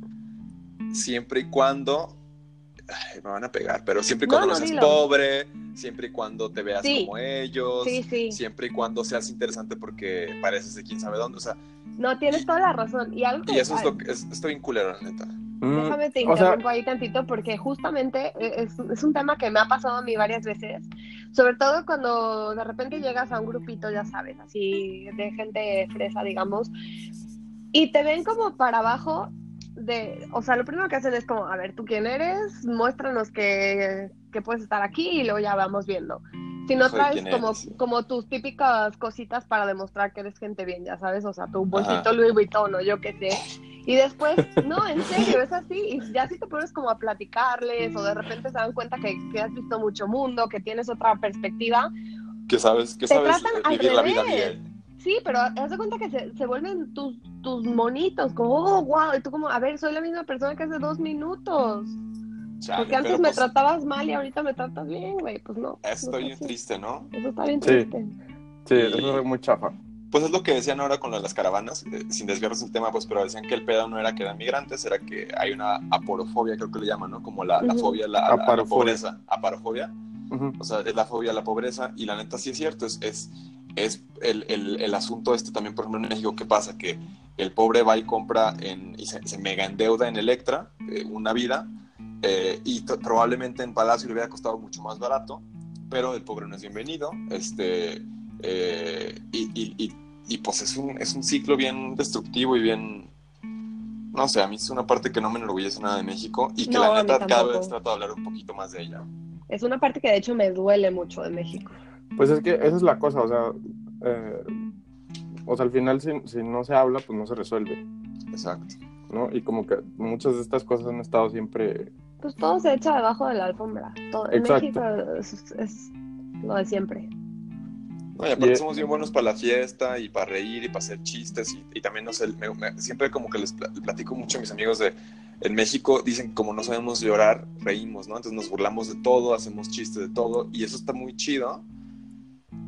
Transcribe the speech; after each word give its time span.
siempre 0.92 1.40
y 1.40 1.44
cuando. 1.44 2.14
Ay, 2.88 3.20
me 3.22 3.30
van 3.30 3.44
a 3.44 3.52
pegar, 3.52 3.82
pero 3.84 4.02
siempre 4.02 4.26
y 4.26 4.28
cuando 4.28 4.46
no, 4.48 4.52
no, 4.52 4.58
seas 4.58 4.70
dilo. 4.70 4.82
pobre, 4.82 5.46
siempre 5.74 6.08
y 6.08 6.10
cuando 6.10 6.50
te 6.50 6.62
veas 6.62 6.82
Sí. 6.82 7.04
como 7.06 7.18
ellos, 7.18 7.84
Sí, 7.84 8.02
sí. 8.02 8.32
siempre 8.32 8.66
y 8.66 8.70
cuando 8.70 9.04
seas 9.04 9.28
interesante 9.30 9.76
porque 9.76 10.38
pareces 10.42 10.74
de 10.74 10.82
quién 10.82 11.00
sabe 11.00 11.18
dónde. 11.18 11.38
O 11.38 11.40
sea, 11.40 11.56
No, 11.98 12.18
tienes 12.18 12.46
toda 12.46 12.60
la 12.60 12.72
razón. 12.72 13.16
Y 13.16 13.24
algo 13.24 13.44
que 13.44 13.52
y 13.54 13.58
eso 13.58 13.74
es 13.76 13.84
lo 13.84 13.96
que. 13.96 14.10
Es, 14.10 14.24
estoy 14.32 14.52
bien 14.52 14.62
culero, 14.62 14.92
la 14.92 15.10
neta. 15.10 15.26
Mm, 15.26 15.82
Déjame 15.84 16.10
te 16.10 16.20
o 16.20 16.36
sea, 16.36 16.46
interrumpo 16.46 16.68
ahí 16.68 16.84
tantito 16.84 17.24
porque 17.26 17.56
justamente 17.56 18.32
e, 18.40 18.62
es, 18.64 18.76
es 18.78 19.04
un 19.04 19.12
tema 19.12 19.36
que 19.38 19.48
me 19.50 19.60
ha 19.60 19.66
pasado 19.66 19.96
a 19.98 20.02
mí 20.02 20.16
varias 20.16 20.42
veces, 20.44 20.82
sobre 21.30 21.54
todo 21.54 21.86
cuando 21.86 22.52
de 22.56 22.64
repente 22.64 22.98
llegas 23.00 23.30
a 23.30 23.38
un 23.38 23.46
grupito, 23.46 23.88
ya 23.88 24.04
sabes, 24.04 24.40
así 24.40 25.06
de 25.16 25.30
gente 25.32 25.86
fresa, 25.92 26.24
digamos, 26.24 26.68
y 27.72 27.92
te 27.92 28.02
ven 28.02 28.24
como 28.24 28.56
para 28.56 28.78
abajo 28.78 29.28
de, 29.84 30.28
o 30.32 30.42
sea, 30.42 30.56
lo 30.56 30.64
primero 30.64 30.88
que 30.88 30.96
hacen 30.96 31.14
es 31.14 31.26
como, 31.26 31.46
a 31.46 31.56
ver, 31.56 31.74
¿tú 31.74 31.84
quién 31.84 32.06
eres? 32.06 32.64
Muéstranos 32.64 33.30
que, 33.30 34.10
que 34.32 34.42
puedes 34.42 34.62
estar 34.62 34.82
aquí 34.82 35.08
y 35.20 35.24
luego 35.24 35.40
ya 35.40 35.54
vamos 35.54 35.86
viendo. 35.86 36.22
Si 36.68 36.76
no 36.76 36.88
Soy 36.88 36.98
traes 36.98 37.24
como, 37.34 37.48
eres. 37.50 37.70
como 37.76 38.04
tus 38.04 38.28
típicas 38.28 38.96
cositas 38.96 39.44
para 39.44 39.66
demostrar 39.66 40.12
que 40.12 40.20
eres 40.20 40.38
gente 40.38 40.64
bien, 40.64 40.84
ya 40.84 40.96
sabes, 40.98 41.24
o 41.24 41.32
sea, 41.32 41.48
tu 41.48 41.64
bolsito 41.64 42.10
Ajá. 42.10 42.12
Louis 42.12 42.32
Vuitton 42.32 42.74
o 42.74 42.80
yo 42.80 43.00
qué 43.00 43.12
sé. 43.18 43.60
Y 43.84 43.96
después, 43.96 44.36
no, 44.64 44.86
en 44.86 45.02
serio, 45.02 45.42
es 45.42 45.52
así. 45.52 45.74
Y 45.74 46.12
ya 46.12 46.28
si 46.28 46.38
te 46.38 46.46
pones 46.46 46.72
como 46.72 46.88
a 46.88 46.98
platicarles 46.98 47.96
o 47.96 48.02
de 48.04 48.14
repente 48.14 48.48
se 48.50 48.54
dan 48.54 48.72
cuenta 48.72 48.96
que, 48.98 49.16
que 49.32 49.40
has 49.40 49.52
visto 49.52 49.80
mucho 49.80 50.06
mundo, 50.06 50.48
que 50.48 50.60
tienes 50.60 50.88
otra 50.88 51.16
perspectiva. 51.16 51.90
Que 52.48 52.60
sabes, 52.60 52.94
que 52.94 53.06
Te 53.06 53.14
sabes 53.14 53.42
tratan 53.42 53.58
eh, 53.58 53.62
al 53.64 53.78
vivir 53.78 53.92
la 53.92 54.02
vida 54.02 54.22
bien. 54.22 54.71
Sí, 55.02 55.16
pero 55.24 55.38
haz 55.40 55.70
de 55.70 55.76
cuenta 55.76 55.98
que 55.98 56.10
se, 56.10 56.32
se 56.36 56.46
vuelven 56.46 56.94
tus, 56.94 57.16
tus 57.42 57.64
monitos, 57.66 58.32
como, 58.34 58.54
oh, 58.54 58.84
wow. 58.84 59.14
Y 59.18 59.20
tú 59.20 59.30
como, 59.30 59.48
a 59.48 59.58
ver, 59.58 59.78
soy 59.78 59.92
la 59.92 60.00
misma 60.00 60.22
persona 60.24 60.54
que 60.54 60.62
hace 60.62 60.78
dos 60.78 60.98
minutos. 61.00 61.86
Chale, 62.60 62.82
Porque 62.84 62.96
antes 62.96 63.12
me 63.18 63.28
pues, 63.28 63.34
tratabas 63.36 63.84
mal 63.84 64.08
y 64.08 64.12
ahorita 64.12 64.42
me 64.44 64.54
tratas 64.54 64.86
bien, 64.86 65.18
güey. 65.18 65.40
Pues 65.40 65.58
no. 65.58 65.70
no 65.70 65.78
Estoy 65.82 66.14
es 66.22 66.26
bien 66.26 66.32
así. 66.34 66.44
triste, 66.44 66.78
¿no? 66.78 67.08
Eso 67.10 67.28
está 67.30 67.44
bien 67.44 67.60
Sí. 67.60 67.68
triste. 67.68 68.06
sí, 68.66 68.74
Y- 68.74 68.98
eso 68.98 69.18
es 69.18 69.24
muy 69.24 69.40
chafa. 69.40 69.72
Pues 70.12 70.24
es 70.24 70.30
lo 70.30 70.42
que 70.42 70.52
decían 70.54 70.78
ahora 70.78 71.00
con 71.00 71.10
lo 71.10 71.16
de 71.16 71.22
las 71.22 71.32
caravanas, 71.34 71.84
eh, 71.90 72.04
sin 72.10 72.26
desviarnos 72.26 72.60
del 72.60 72.70
tema, 72.70 72.92
pues, 72.92 73.06
pero 73.06 73.24
decían 73.24 73.44
que 73.44 73.54
el 73.54 73.64
pedo 73.64 73.88
no 73.88 73.98
era 73.98 74.14
que 74.14 74.22
eran 74.24 74.36
migrantes, 74.36 74.84
era 74.84 74.98
que 74.98 75.26
hay 75.36 75.52
una 75.52 75.80
aporofobia, 75.90 76.54
creo 76.56 76.70
que 76.70 76.80
le 76.80 76.86
llaman, 76.86 77.10
¿no? 77.10 77.22
Como 77.22 77.44
la, 77.44 77.60
fobia 77.80 78.06
la, 78.06 78.18
a 78.18 78.22
la- 78.22 78.26
a 78.34 78.36
la 78.36 78.42
Aparofobia. 78.44 78.78
pobreza. 78.78 79.20
Aparofobia. 79.26 79.92
O 80.60 80.64
sea, 80.64 80.80
es 80.80 80.94
la 80.94 81.04
fobia 81.06 81.30
a 81.30 81.34
la 81.34 81.42
pobreza, 81.44 81.92
y 81.96 82.04
la 82.06 82.16
neta 82.16 82.38
sí 82.38 82.50
es 82.50 82.56
cierto, 82.58 82.86
es, 82.86 82.98
es, 83.02 83.30
es 83.76 84.04
el, 84.20 84.44
el, 84.48 84.80
el 84.80 84.94
asunto 84.94 85.34
este 85.34 85.50
también, 85.52 85.74
por 85.74 85.84
ejemplo, 85.84 86.02
en 86.02 86.08
México, 86.08 86.36
¿qué 86.36 86.44
pasa? 86.44 86.76
Que 86.76 86.98
el 87.36 87.52
pobre 87.52 87.82
va 87.82 87.96
y 87.96 88.04
compra 88.04 88.54
en, 88.60 88.94
y 88.98 89.06
se, 89.06 89.26
se 89.26 89.38
mega 89.38 89.64
endeuda 89.64 90.08
en 90.08 90.16
Electra 90.16 90.70
eh, 90.90 91.04
una 91.04 91.32
vida, 91.32 91.68
eh, 92.22 92.60
y 92.64 92.82
probablemente 92.82 93.62
en 93.62 93.74
Palacio 93.74 94.06
le 94.06 94.14
hubiera 94.14 94.28
costado 94.28 94.58
mucho 94.58 94.82
más 94.82 94.98
barato, 94.98 95.42
pero 95.90 96.14
el 96.14 96.22
pobre 96.22 96.46
no 96.46 96.56
es 96.56 96.62
bienvenido, 96.62 97.10
este, 97.30 98.02
eh, 98.42 99.18
y, 99.32 99.50
y, 99.54 99.74
y, 99.78 99.96
y, 100.28 100.38
pues 100.38 100.62
es 100.62 100.76
un, 100.76 101.00
es 101.00 101.14
un 101.14 101.22
ciclo 101.22 101.56
bien 101.56 101.94
destructivo 101.96 102.56
y 102.56 102.60
bien... 102.60 103.10
No 104.14 104.28
sé, 104.28 104.42
a 104.42 104.46
mí 104.46 104.56
es 104.56 104.68
una 104.68 104.86
parte 104.86 105.10
que 105.10 105.22
no 105.22 105.30
me 105.30 105.38
enorgullece 105.38 105.80
nada 105.80 105.96
de 105.96 106.02
México 106.02 106.52
y 106.54 106.66
que 106.66 106.72
No, 106.72 106.92
la 106.92 107.02
neta 107.02 107.26
cada 107.26 107.44
vez 107.44 107.66
trato 107.66 107.88
de 107.88 107.94
hablar 107.94 108.12
un 108.12 108.22
poquito 108.22 108.52
más 108.52 108.72
de 108.72 108.82
ella. 108.82 109.02
Es 109.48 109.62
una 109.62 109.80
parte 109.80 110.02
que 110.02 110.08
de 110.08 110.18
hecho 110.18 110.34
me 110.34 110.50
duele 110.50 110.90
mucho 110.90 111.22
de 111.22 111.30
México. 111.30 111.72
Pues 112.16 112.30
es 112.30 112.40
que 112.40 112.54
esa 112.54 112.76
es 112.76 112.82
la 112.82 112.98
cosa, 112.98 113.20
o 113.22 113.28
sea, 113.28 113.52
eh, 114.04 114.44
o 115.46 115.56
sea, 115.56 115.64
al 115.64 115.70
final 115.72 116.00
si, 116.00 116.10
si 116.26 116.42
no 116.42 116.64
se 116.64 116.74
habla, 116.74 117.00
pues 117.06 117.18
no 117.18 117.26
se 117.26 117.34
resuelve, 117.34 117.86
Exacto. 118.28 118.74
¿no? 119.10 119.28
Y 119.32 119.42
como 119.42 119.66
que 119.66 119.76
muchas 119.96 120.34
de 120.36 120.42
estas 120.42 120.64
cosas 120.64 120.86
han 120.88 121.00
estado 121.00 121.28
siempre, 121.30 121.92
Pues 122.20 122.34
todo 122.36 122.60
se 122.60 122.72
echa 122.74 122.96
debajo 122.96 123.26
de 123.28 123.34
la 123.34 123.46
alfombra. 123.46 123.92
Todo. 124.10 124.30
En. 124.30 124.42
México 124.42 124.80
es, 125.18 125.52
es 125.58 125.90
lo 126.42 126.54
de 126.54 126.64
siempre. 126.64 127.08
No, 128.18 128.28
y 128.28 128.32
aparte 128.32 128.52
Y- 128.52 128.56
somos 128.56 128.76
bien 128.76 128.88
buenos 128.88 129.10
para 129.10 129.24
la 129.24 129.34
fiesta 129.34 129.98
y 129.98 130.08
para 130.08 130.26
reír 130.26 130.64
y 130.64 130.68
para 130.68 130.78
hacer 130.78 131.02
chistes 131.02 131.54
y, 131.54 131.64
y 131.78 131.80
también 131.80 132.04
no 132.04 132.12
sé, 132.12 132.28
me- 132.28 132.50
me- 132.54 132.78
siempre 132.80 133.10
como 133.10 133.28
que 133.28 133.38
les 133.38 133.52
pla- 133.52 133.70
platico 133.82 134.14
mucho 134.14 134.38
a 134.38 134.40
mis 134.42 134.50
amigos 134.52 134.78
de 134.78 134.92
en 135.40 135.54
México 135.56 136.02
dicen 136.04 136.28
que 136.28 136.34
como 136.34 136.52
no 136.52 136.62
sabemos 136.62 137.00
llorar, 137.00 137.48
reímos, 137.60 138.06
¿no? 138.06 138.16
Entonces 138.16 138.32
nos 138.34 138.48
burlamos 138.48 138.88
de 138.94 139.00
todo, 139.02 139.34
hacemos 139.34 139.68
chistes 139.70 139.96
de 140.08 140.08
todo 140.14 140.48
y 140.52 140.62
eso 140.62 140.76
está 140.76 140.92
muy 140.92 141.16
chido, 141.16 141.64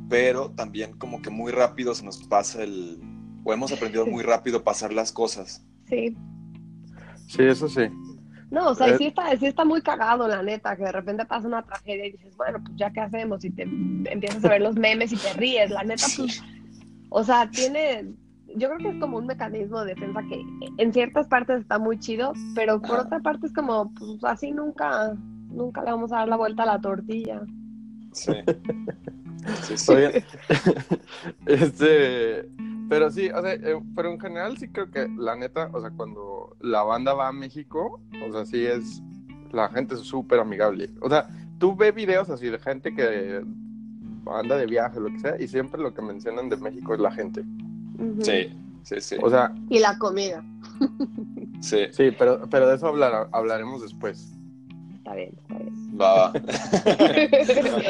pero 0.09 0.51
también 0.51 0.97
como 0.99 1.23
que 1.23 1.31
muy 1.31 1.53
rápido 1.53 1.95
se 1.95 2.05
nos 2.05 2.27
pasa 2.27 2.63
el, 2.63 3.01
o 3.45 3.53
hemos 3.53 3.73
aprendido 3.73 4.07
muy 4.07 4.23
rápido 4.23 4.65
pasar 4.65 4.93
las 4.93 5.13
cosas. 5.13 5.65
Sí. 5.89 6.17
sí, 7.27 7.43
eso 7.43 7.69
sí. 7.69 7.89
No, 8.51 8.69
o 8.69 8.75
sea, 8.75 8.89
Eh, 8.89 8.99
sí 8.99 9.07
está, 9.07 9.37
sí 9.37 9.47
está 9.47 9.65
muy 9.65 9.83
cagado, 9.83 10.29
la 10.29 10.43
neta, 10.43 10.77
que 10.77 10.85
de 10.85 10.93
repente 10.93 11.25
pasa 11.27 11.49
una 11.49 11.63
tragedia 11.63 12.07
y 12.07 12.13
dices, 12.13 12.37
bueno, 12.37 12.61
pues 12.63 12.77
ya 12.77 12.91
qué 12.93 13.01
hacemos, 13.01 13.45
y 13.45 13.51
te 13.51 13.63
empiezas 13.63 14.45
a 14.45 14.49
ver 14.49 14.61
los 14.63 14.77
memes 14.77 15.13
y 15.13 15.17
te 15.17 15.33
ríes, 15.33 15.71
la 15.71 15.83
neta, 15.83 16.07
pues, 16.17 16.43
o 17.11 17.25
sea, 17.25 17.51
tiene, 17.51 18.15
yo 18.55 18.69
creo 18.69 18.79
que 18.79 18.89
es 18.91 19.01
como 19.01 19.19
un 19.19 19.27
mecanismo 19.27 19.81
de 19.81 19.95
defensa 19.95 20.21
que 20.29 20.41
en 20.79 20.93
ciertas 20.93 21.27
partes 21.27 21.63
está 21.63 21.79
muy 21.79 21.99
chido, 21.99 22.33
pero 22.55 22.81
por 22.81 23.01
otra 23.01 23.19
parte 23.21 23.47
es 23.47 23.53
como, 23.53 23.93
pues 23.95 24.23
así 24.25 24.53
nunca, 24.53 25.15
nunca 25.51 25.83
le 25.83 25.91
vamos 25.91 26.13
a 26.13 26.19
dar 26.19 26.29
la 26.29 26.37
vuelta 26.37 26.63
a 26.63 26.67
la 26.67 26.81
tortilla. 26.81 27.43
Sí. 28.13 28.33
Sí, 29.63 29.77
sí. 29.77 29.93
Este, 31.47 32.49
pero 32.89 33.11
sí, 33.11 33.29
o 33.31 33.41
sea, 33.43 33.55
eh, 33.55 33.81
pero 33.95 34.11
en 34.11 34.21
general 34.21 34.57
sí 34.59 34.69
creo 34.69 34.91
que 34.91 35.09
la 35.19 35.37
neta, 35.37 35.71
o 35.73 35.81
sea, 35.81 35.91
cuando 35.91 36.57
la 36.61 36.83
banda 36.83 37.15
va 37.15 37.29
a 37.29 37.33
México, 37.33 38.01
o 38.29 38.33
sea, 38.33 38.45
sí 38.47 38.65
es, 38.65 39.03
la 39.53 39.69
gente 39.69 39.95
es 39.95 40.01
súper 40.01 40.41
amigable. 40.41 40.91
O 41.01 41.09
sea, 41.09 41.29
tú 41.59 41.75
ves 41.77 41.95
videos 41.95 42.29
así 42.31 42.49
de 42.49 42.59
gente 42.59 42.95
que 42.95 43.43
anda 44.27 44.57
de 44.57 44.67
viaje, 44.67 45.01
lo 45.01 45.09
que 45.11 45.21
sea, 45.21 45.41
y 45.41 45.49
siempre 45.49 45.81
lo 45.81 45.93
que 45.95 46.03
mencionan 46.03 46.49
de 46.49 46.57
México 46.57 46.95
es 46.95 47.01
la 47.01 47.11
gente. 47.13 47.45
Sí, 48.23 48.53
sí, 48.83 48.97
sí. 49.01 49.17
O 49.23 49.31
sea, 49.31 49.53
Y 49.69 49.79
la 49.79 49.99
comida, 49.99 50.43
Sí, 51.61 51.87
sí, 51.93 52.11
pero, 52.19 52.47
pero 52.51 52.69
de 52.69 52.77
eso 52.77 52.89
hablar, 52.89 53.29
hablaremos 53.33 53.81
después. 53.83 54.33
está 54.97 55.15
bien, 55.15 55.35
está 55.43 55.55
bien. 55.59 55.75
va. 56.01 56.33
va. 56.33 56.33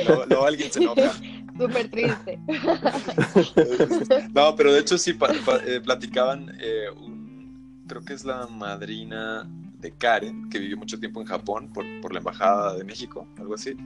Luego- 0.07 0.27
luego 0.27 0.45
alguien 0.47 0.71
se 0.71 0.83
enoja. 0.83 1.13
Súper 1.59 1.89
triste. 1.89 2.39
No, 4.35 4.55
pero 4.57 4.73
de 4.73 4.81
hecho 4.81 4.99
sí 4.99 5.17
eh, 5.67 5.81
platicaban, 5.83 6.51
eh, 6.61 6.87
un- 6.97 7.85
creo 7.87 8.05
que 8.05 8.15
es 8.15 8.25
la 8.25 8.47
madrina 8.47 9.49
de 9.79 9.93
Karen, 9.93 10.49
que 10.49 10.59
vivió 10.59 10.77
mucho 10.77 10.99
tiempo 10.99 11.21
en 11.21 11.27
Japón 11.27 11.71
por, 11.73 11.85
por 12.01 12.13
la 12.13 12.19
Embajada 12.19 12.75
de 12.75 12.85
México, 12.85 13.27
algo 13.39 13.55
así. 13.55 13.77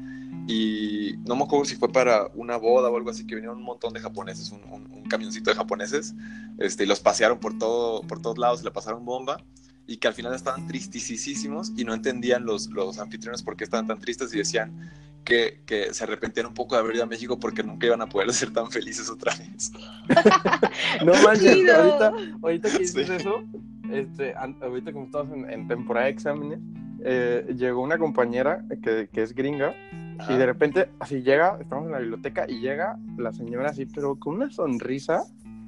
Y 0.47 1.15
no 1.27 1.37
me 1.37 1.45
acuerdo 1.45 1.65
si 1.65 1.75
fue 1.77 1.91
para 1.91 2.29
una 2.35 2.57
boda 2.57 2.89
o 2.89 2.97
algo 2.97 3.11
así, 3.11 3.27
que 3.27 3.35
vinieron 3.35 3.59
un 3.59 3.65
montón 3.65 3.93
de 3.93 4.01
japoneses, 4.01 4.51
un, 4.51 4.61
un- 4.73 4.91
un 4.93 5.03
camioncito 5.05 5.51
de 5.51 5.57
japoneses, 5.57 6.15
este, 6.59 6.85
y 6.85 6.87
los 6.87 7.01
pasearon 7.01 7.39
por, 7.39 7.59
todo, 7.59 8.03
por 8.03 8.23
todos 8.23 8.39
lados, 8.39 8.61
y 8.63 8.65
le 8.65 8.71
pasaron 8.71 9.05
bomba. 9.05 9.43
Y 9.87 9.97
que 9.97 10.07
al 10.09 10.13
final 10.15 10.35
estaban 10.35 10.67
tristisísimos 10.67 11.73
y 11.77 11.85
no 11.85 11.95
entendían 11.95 12.45
los, 12.45 12.69
los 12.69 12.99
anfitriones 12.99 13.43
por 13.43 13.57
qué 13.57 13.65
estaban 13.65 13.87
tan 13.87 13.99
tristes 13.99 14.33
y 14.35 14.39
decían 14.39 14.91
que, 15.29 15.61
que 15.67 15.93
se 15.93 16.05
arrepentían 16.05 16.47
un 16.47 16.55
poco 16.55 16.75
de 16.75 16.81
haber 16.81 16.95
ido 16.95 17.05
a 17.05 17.07
México 17.07 17.39
porque 17.39 17.63
nunca 17.63 17.87
iban 17.87 18.01
a 18.01 18.09
poder 18.09 18.33
ser 18.41 18.51
tan 18.51 18.71
felices 18.71 19.11
otra 19.11 19.35
vez. 19.37 19.71
No 21.05 21.13
manches, 21.23 21.69
ahorita, 21.71 22.13
ahorita 22.43 22.71
que 22.71 22.79
dices 22.79 23.07
Sí. 23.07 23.13
eso, 23.15 23.43
este, 23.93 24.35
ahorita 24.35 24.93
como 24.93 25.05
estamos 25.05 25.31
en, 25.37 25.51
en 25.51 25.69
temporada 25.69 26.07
de 26.07 26.13
exámenes, 26.13 26.61
eh, 27.05 27.47
llegó 27.57 27.83
una 27.83 27.99
compañera 27.99 28.65
que, 28.83 29.09
que 29.13 29.23
es 29.23 29.35
gringa 29.35 29.75
Ajá. 30.21 30.33
Y 30.33 30.37
de 30.37 30.47
repente, 30.47 30.89
así 30.99 31.23
llega, 31.23 31.59
estamos 31.61 31.85
en 31.87 31.93
la 31.93 31.99
biblioteca 32.01 32.45
y 32.49 32.59
llega 32.59 32.99
la 33.19 33.33
señora 33.33 33.71
así, 33.71 33.87
pero 33.87 34.17
con 34.17 34.35
una 34.35 34.51
sonrisa, 34.51 35.23